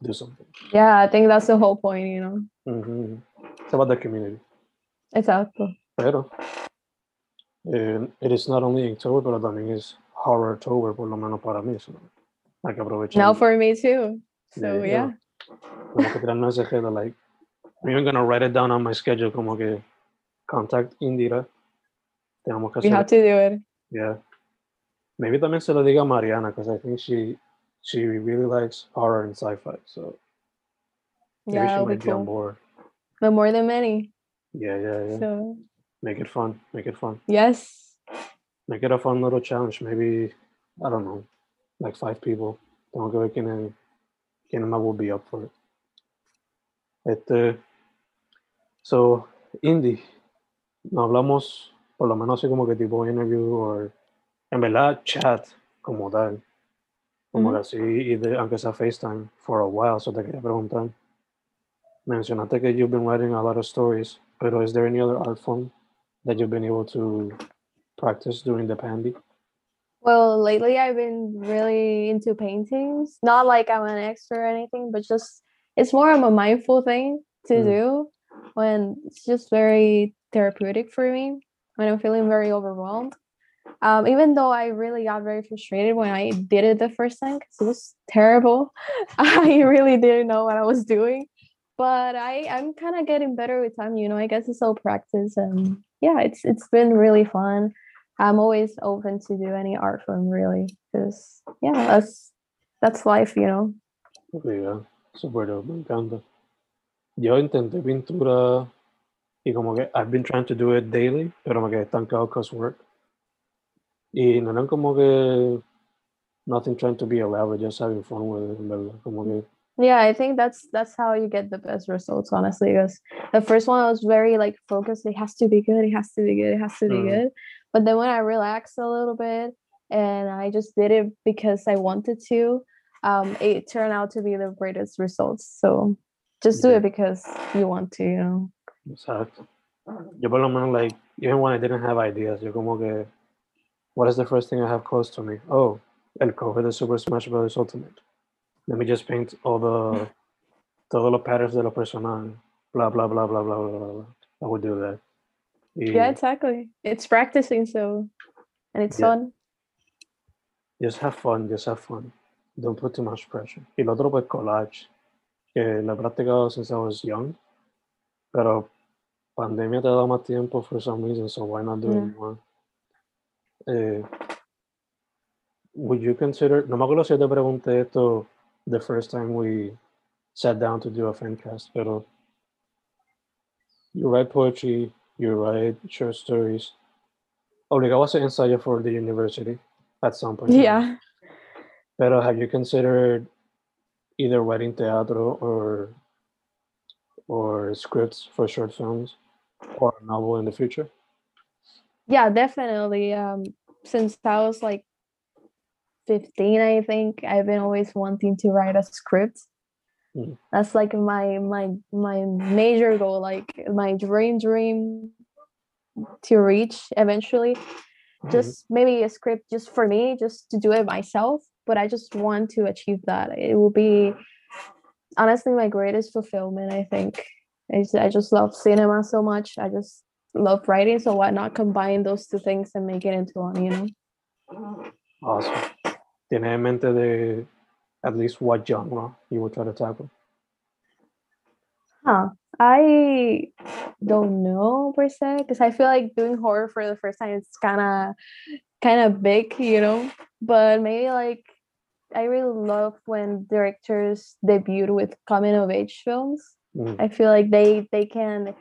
do 0.00 0.12
something. 0.12 0.46
Yeah, 0.72 0.98
I 1.02 1.08
think 1.08 1.28
that's 1.28 1.46
the 1.46 1.56
whole 1.56 1.76
point, 1.76 2.06
you 2.08 2.20
know. 2.20 2.42
Ujú. 2.66 3.20
It's 3.64 3.72
about 3.74 3.88
the 3.88 3.96
community. 3.96 4.38
Exacto. 5.14 5.74
Pero 5.96 6.30
eh, 7.72 8.06
it 8.20 8.32
is 8.32 8.48
not 8.48 8.62
only 8.62 8.82
Inktober, 8.88 9.22
pero 9.22 9.40
también 9.40 9.70
es 9.76 9.96
Horrortober, 10.28 10.94
por 10.94 11.08
lo 11.08 11.16
menos 11.16 11.40
para 11.40 11.62
mí. 11.62 11.78
so 11.80 11.92
hay 12.64 12.74
que 12.74 12.80
aprovechar. 12.82 13.18
Now 13.22 13.34
for 13.34 13.56
me 13.56 13.74
too. 13.74 14.20
So 14.50 14.60
Yeah, 14.84 14.84
yeah. 14.84 15.10
Como 15.94 16.12
que 16.12 16.20
tirarnos 16.20 16.58
ese 16.58 16.68
reto, 16.70 16.90
like, 16.90 17.14
I'm 17.82 17.90
even 17.90 18.04
gonna 18.04 18.24
write 18.24 18.42
it 18.42 18.52
down 18.52 18.70
on 18.70 18.82
my 18.82 18.92
schedule, 18.92 19.30
como 19.30 19.56
que 19.56 19.82
contact 20.46 20.94
Indira. 21.00 21.46
Tenemos 22.44 22.72
que 22.72 22.80
We 22.80 22.88
hacer, 22.88 22.96
have 22.96 23.06
to 23.06 23.16
do 23.16 23.38
it. 23.54 23.62
yeah. 23.90 24.16
Maybe 25.18 25.38
también 25.38 25.60
se 25.62 25.72
lo 25.72 25.82
diga 25.82 26.02
a 26.02 26.04
Mariana, 26.04 26.48
because 26.50 26.68
I 26.68 26.78
think 26.78 26.98
she 27.00 27.38
she 27.82 28.04
really 28.06 28.44
likes 28.44 28.86
horror 28.94 29.24
and 29.24 29.34
sci-fi, 29.36 29.76
so 29.86 30.18
maybe 31.46 31.58
Yeah, 31.64 31.78
she 31.78 31.80
be 31.80 31.86
might 31.86 32.04
be 32.04 32.10
on 32.10 32.24
board. 32.24 32.56
The 33.20 33.30
more 33.30 33.50
than 33.50 33.66
many. 33.66 34.12
Yeah, 34.52 34.76
yeah, 34.78 35.04
yeah. 35.10 35.18
So 35.18 35.56
Make 36.02 36.18
it 36.20 36.28
fun. 36.28 36.60
Make 36.72 36.86
it 36.86 36.96
fun. 36.96 37.20
yes. 37.26 37.87
Make 38.68 38.82
it 38.82 38.92
a 38.92 38.98
fun 38.98 39.22
little 39.22 39.40
challenge. 39.40 39.80
Maybe 39.80 40.32
I 40.84 40.90
don't 40.90 41.04
know, 41.04 41.24
like 41.80 41.96
five 41.96 42.20
people. 42.20 42.58
Tengo 42.92 43.10
que 43.10 43.18
ver 43.18 43.30
quién 43.30 43.74
quién 44.50 44.68
más 44.68 44.80
will 44.80 44.92
be 44.92 45.10
up 45.10 45.24
for 45.28 45.44
it. 45.44 45.50
Este, 47.04 47.50
uh, 47.50 47.56
so 48.82 49.28
indie, 49.62 50.02
no 50.90 51.04
hablamos 51.04 51.72
por 51.96 52.08
lo 52.08 52.16
menos 52.16 52.38
así 52.38 52.48
como 52.48 52.66
que 52.66 52.76
tipo 52.76 53.06
interview 53.06 53.54
o 53.54 53.90
en 54.50 54.60
verdad 54.60 55.02
chat 55.04 55.46
como 55.80 56.10
tal, 56.10 56.42
como 57.32 57.48
Ujú. 57.48 57.56
que 57.56 57.60
así 57.60 57.78
y 57.78 58.16
de, 58.16 58.36
aunque 58.36 58.58
sea 58.58 58.72
FaceTime 58.72 59.28
for 59.36 59.60
a 59.60 59.66
while. 59.66 59.98
So 59.98 60.12
te 60.12 60.22
quería 60.24 60.40
preguntar. 60.40 60.88
Mencionaste 62.06 62.60
que 62.60 62.74
you've 62.74 62.90
been 62.90 63.06
writing 63.06 63.34
a 63.34 63.42
lot 63.42 63.58
of 63.58 63.66
stories, 63.66 64.18
pero 64.38 64.62
is 64.62 64.72
there 64.72 64.86
any 64.86 65.00
other 65.00 65.16
art 65.16 65.38
form 65.38 65.70
that 66.24 66.38
you've 66.38 66.50
been 66.50 66.64
able 66.64 66.84
to 66.84 67.30
practice 67.98 68.42
during 68.42 68.66
the 68.66 68.76
pandemic? 68.76 69.16
Well, 70.00 70.40
lately 70.40 70.78
I've 70.78 70.96
been 70.96 71.34
really 71.36 72.08
into 72.08 72.34
paintings. 72.34 73.18
Not 73.22 73.46
like 73.46 73.68
I'm 73.68 73.84
an 73.84 73.98
expert 73.98 74.38
or 74.38 74.46
anything, 74.46 74.90
but 74.92 75.02
just 75.02 75.42
it's 75.76 75.92
more 75.92 76.12
of 76.12 76.22
a 76.22 76.30
mindful 76.30 76.82
thing 76.82 77.22
to 77.46 77.54
Mm. 77.54 77.64
do 77.64 78.10
when 78.54 78.96
it's 79.04 79.24
just 79.24 79.50
very 79.50 80.14
therapeutic 80.32 80.92
for 80.92 81.10
me 81.10 81.40
when 81.76 81.88
I'm 81.88 81.98
feeling 81.98 82.28
very 82.28 82.52
overwhelmed. 82.52 83.14
Um, 83.82 84.06
even 84.06 84.34
though 84.34 84.50
I 84.50 84.66
really 84.66 85.04
got 85.04 85.22
very 85.22 85.42
frustrated 85.42 85.94
when 85.94 86.10
I 86.10 86.30
did 86.30 86.64
it 86.64 86.78
the 86.78 86.88
first 86.88 87.20
time 87.20 87.38
because 87.38 87.60
it 87.60 87.64
was 87.64 87.94
terrible. 88.08 88.72
I 89.18 89.60
really 89.62 89.96
didn't 89.96 90.26
know 90.26 90.44
what 90.44 90.56
I 90.56 90.62
was 90.62 90.84
doing. 90.84 91.26
But 91.76 92.16
I, 92.16 92.46
I'm 92.50 92.74
kind 92.74 92.98
of 92.98 93.06
getting 93.06 93.36
better 93.36 93.60
with 93.60 93.76
time, 93.76 93.96
you 93.96 94.08
know. 94.08 94.16
I 94.16 94.26
guess 94.26 94.48
it's 94.48 94.62
all 94.62 94.74
practice 94.74 95.36
and 95.36 95.78
yeah, 96.00 96.20
it's 96.20 96.44
it's 96.44 96.66
been 96.68 96.94
really 96.94 97.24
fun. 97.24 97.72
I'm 98.18 98.38
always 98.38 98.74
open 98.82 99.20
to 99.26 99.36
do 99.36 99.54
any 99.54 99.76
art 99.76 100.02
form 100.04 100.28
really 100.28 100.66
because 100.92 101.42
yeah, 101.62 101.72
that's 101.72 102.32
that's 102.82 103.06
life, 103.06 103.36
you 103.36 103.46
know. 103.46 103.74
Ya, 104.32 104.80
Super 105.14 105.46
dope, 105.46 105.66
me 105.66 105.82
encanta. 105.82 106.20
Yo 107.16 107.36
intenté 107.38 107.82
pintura 107.82 108.66
y 109.44 109.52
como 109.52 109.74
que 109.74 109.88
I've 109.94 110.10
been 110.10 110.22
trying 110.22 110.44
to 110.46 110.54
do 110.54 110.72
it 110.72 110.90
daily, 110.90 111.32
pero 111.44 111.60
me 111.60 111.70
quedé 111.70 111.84
estancado 111.86 112.28
cause 112.30 112.52
work. 112.52 112.78
Y 114.12 114.40
no 114.40 114.50
eran 114.50 114.66
como 114.66 114.94
que 114.94 115.62
nothing 116.46 116.76
trying 116.76 116.96
to 116.96 117.06
be 117.06 117.18
elaborate, 117.20 117.60
just 117.60 117.78
having 117.78 118.02
fun 118.02 118.28
with 118.28 118.50
it, 118.50 118.58
verdad. 118.60 119.02
Como 119.02 119.24
que, 119.24 119.44
Yeah, 119.80 120.00
I 120.00 120.12
think 120.12 120.36
that's 120.36 120.66
that's 120.72 120.96
how 120.96 121.14
you 121.14 121.28
get 121.28 121.50
the 121.50 121.58
best 121.58 121.88
results, 121.88 122.32
honestly. 122.32 122.72
Because 122.72 123.00
the 123.32 123.40
first 123.40 123.68
one 123.68 123.80
I 123.80 123.88
was 123.88 124.02
very 124.02 124.36
like 124.36 124.56
focused. 124.68 125.06
It 125.06 125.16
has 125.16 125.34
to 125.36 125.46
be 125.48 125.62
good. 125.62 125.84
It 125.84 125.92
has 125.94 126.10
to 126.14 126.22
be 126.22 126.34
good. 126.34 126.54
It 126.54 126.60
has 126.60 126.76
to 126.80 126.88
be 126.88 126.96
Mm. 126.96 127.08
good. 127.10 127.30
But 127.72 127.84
then 127.84 127.96
when 127.96 128.08
I 128.08 128.18
relaxed 128.18 128.78
a 128.78 128.88
little 128.88 129.16
bit 129.16 129.54
and 129.90 130.28
I 130.28 130.50
just 130.50 130.74
did 130.74 130.90
it 130.90 131.06
because 131.24 131.64
I 131.66 131.76
wanted 131.76 132.20
to, 132.28 132.60
um, 133.02 133.36
it 133.40 133.70
turned 133.70 133.92
out 133.92 134.10
to 134.12 134.22
be 134.22 134.36
the 134.36 134.54
greatest 134.58 134.98
results. 134.98 135.58
So 135.60 135.96
just 136.42 136.62
do 136.62 136.70
it 136.70 136.82
because 136.82 137.24
you 137.54 137.66
want 137.66 137.92
to, 137.92 138.04
you 138.04 138.16
know. 138.16 138.50
exacto. 138.90 139.46
Yo 140.20 140.28
por 140.28 140.40
lo 140.40 140.48
menos, 140.48 140.72
like, 140.72 140.92
even 141.20 141.38
when 141.40 141.52
I 141.52 141.58
didn't 141.58 141.82
have 141.82 141.98
ideas, 141.98 142.42
yo 142.42 142.52
como 142.52 142.76
que, 142.76 143.06
what 143.94 144.08
is 144.08 144.16
the 144.16 144.26
first 144.26 144.50
thing 144.50 144.62
I 144.62 144.68
have 144.68 144.84
close 144.84 145.10
to 145.10 145.22
me? 145.22 145.38
Oh, 145.50 145.80
el 146.20 146.32
cover 146.32 146.62
de 146.62 146.72
Super 146.72 146.98
Smash 146.98 147.28
Bros. 147.28 147.56
Ultimate. 147.56 148.00
Let 148.66 148.78
me 148.78 148.84
just 148.84 149.06
paint 149.06 149.34
all 149.42 149.58
the, 149.58 150.08
todos 150.92 151.10
los 151.10 151.22
patterns 151.22 151.54
de 151.54 151.62
los 151.62 151.72
personajes. 151.72 152.34
Blah, 152.74 152.90
blah, 152.90 153.06
blah, 153.08 153.26
blah, 153.26 153.42
blah, 153.42 153.56
blah, 153.56 153.78
blah. 153.78 153.92
blah. 153.92 154.04
I 154.42 154.46
would 154.46 154.62
do 154.62 154.78
that. 154.80 155.00
Yeah, 155.80 156.08
exactly. 156.10 156.70
It's 156.82 157.06
practicing, 157.06 157.64
so 157.66 158.08
and 158.74 158.82
it's 158.82 158.98
Yeah. 158.98 159.06
fun. 159.06 159.32
just 160.80 160.98
have 160.98 161.14
fun, 161.14 161.48
just 161.48 161.66
have 161.66 161.80
fun. 161.80 162.12
Don't 162.58 162.76
put 162.76 162.94
too 162.94 163.02
much 163.02 163.28
pressure. 163.28 163.62
Y 163.76 163.84
lo 163.84 163.92
otro, 163.92 164.10
pues, 164.10 164.24
collage, 164.26 164.88
que 165.54 165.82
lo 165.82 165.92
he 165.92 165.96
practicado 165.96 166.50
since 166.50 166.70
I 166.70 166.76
was 166.76 167.02
young, 167.04 167.34
pero 168.32 168.68
pandemia 169.36 169.80
te 169.82 169.88
da 169.88 170.06
más 170.06 170.24
tiempo 170.24 170.62
for 170.62 170.80
some 170.80 171.02
reason, 171.04 171.28
so 171.28 171.44
why 171.44 171.62
not 171.62 171.80
do 171.80 171.92
Yeah. 171.92 171.98
it 171.98 172.16
more? 172.16 172.38
Eh, 173.68 174.02
would 175.74 176.00
you 176.00 176.14
consider, 176.14 176.66
no 176.68 176.76
me 176.76 176.84
acuerdo 176.84 177.04
si 177.04 177.16
te 177.18 177.28
pregunté 177.28 177.80
esto 177.82 178.26
the 178.66 178.80
first 178.80 179.10
time 179.10 179.34
we 179.34 179.76
sat 180.34 180.58
down 180.58 180.80
to 180.80 180.90
do 180.90 181.06
a 181.08 181.14
fan 181.14 181.36
cast, 181.36 181.72
pero 181.74 182.04
you 183.94 184.08
write 184.08 184.30
poetry, 184.30 184.92
you 185.18 185.34
write 185.34 185.76
short 185.88 186.16
stories. 186.16 186.72
Obligado 187.70 188.00
was 188.00 188.14
an 188.14 188.22
ensayo 188.22 188.62
for 188.62 188.82
the 188.82 188.92
university 188.92 189.58
at 190.02 190.16
some 190.16 190.36
point. 190.36 190.52
Yeah. 190.52 190.96
But 191.98 192.12
have 192.22 192.38
you 192.38 192.46
considered 192.46 193.26
either 194.18 194.42
writing 194.42 194.74
teatro 194.74 195.36
or 195.40 195.90
or 197.26 197.74
scripts 197.74 198.26
for 198.32 198.48
short 198.48 198.72
films 198.72 199.16
or 199.76 199.94
a 200.00 200.04
novel 200.04 200.38
in 200.38 200.44
the 200.44 200.52
future? 200.52 200.88
Yeah, 202.06 202.30
definitely. 202.30 203.12
Um, 203.12 203.44
since 203.84 204.16
I 204.24 204.40
was 204.40 204.62
like 204.62 204.84
15, 206.06 206.60
I 206.60 206.80
think 206.80 207.22
I've 207.22 207.46
been 207.46 207.58
always 207.58 207.94
wanting 207.94 208.36
to 208.38 208.48
write 208.48 208.76
a 208.76 208.82
script. 208.82 209.40
Mm. 210.18 210.38
That's 210.52 210.74
like 210.74 210.94
my 210.94 211.38
my 211.38 211.70
my 211.92 212.24
major 212.24 212.98
goal, 212.98 213.20
like 213.20 213.68
my 213.72 213.94
dream 213.94 214.38
dream 214.38 215.10
to 216.22 216.36
reach 216.38 216.88
eventually. 216.96 217.54
Mhm. 218.24 218.32
Just 218.32 218.64
maybe 218.68 219.02
a 219.04 219.08
script 219.08 219.48
just 219.50 219.70
for 219.70 219.86
me, 219.86 220.16
just 220.18 220.50
to 220.50 220.58
do 220.58 220.72
it 220.72 220.84
myself. 220.84 221.42
But 221.66 221.78
I 221.78 221.86
just 221.86 222.14
want 222.14 222.50
to 222.50 222.64
achieve 222.64 223.00
that. 223.04 223.38
It 223.38 223.54
will 223.54 223.70
be 223.70 224.14
honestly 225.16 225.52
my 225.52 225.68
greatest 225.68 226.12
fulfillment, 226.12 226.72
I 226.72 226.84
think. 226.84 227.24
I 227.72 227.82
just, 227.82 227.94
I 227.94 228.08
just 228.08 228.32
love 228.32 228.54
cinema 228.54 229.04
so 229.04 229.22
much. 229.22 229.58
I 229.58 229.68
just 229.68 230.02
love 230.34 230.66
writing, 230.68 230.98
so 230.98 231.14
why 231.14 231.30
not 231.30 231.54
combine 231.54 232.02
those 232.02 232.26
two 232.26 232.38
things 232.38 232.70
and 232.74 232.86
make 232.86 233.04
it 233.04 233.12
into 233.14 233.34
one, 233.34 233.62
you 233.62 233.70
know? 233.70 233.86
Awesome. 235.22 235.54
¿Tienes 236.30 236.54
en 236.54 236.62
mente 236.62 236.92
de 236.92 237.46
at 238.04 238.16
least 238.16 238.40
what 238.40 238.66
genre 238.66 239.14
you 239.30 239.40
would 239.40 239.52
try 239.54 239.64
to 239.64 239.72
tackle? 239.72 240.10
Huh. 242.04 242.28
I 242.58 243.50
don't 244.04 244.42
know 244.42 244.92
per 244.96 245.08
se, 245.08 245.38
because 245.38 245.60
I 245.60 245.70
feel 245.70 245.86
like 245.86 246.14
doing 246.16 246.36
horror 246.38 246.68
for 246.68 246.86
the 246.86 246.96
first 246.96 247.18
time 247.18 247.30
it's 247.30 247.56
kinda 247.58 248.14
kinda 248.82 249.10
big, 249.10 249.58
you 249.58 249.80
know. 249.80 250.10
But 250.40 250.80
maybe 250.80 251.10
like 251.10 251.44
I 252.14 252.24
really 252.24 252.54
love 252.54 252.94
when 253.06 253.46
directors 253.50 254.36
debut 254.46 254.92
with 254.94 255.14
coming 255.26 255.54
of 255.54 255.70
age 255.70 256.02
films. 256.04 256.42
Mm, 256.76 256.96
I 256.98 257.08
feel 257.08 257.28
like 257.30 257.50
they 257.50 257.88
they 257.92 258.06
can 258.06 258.54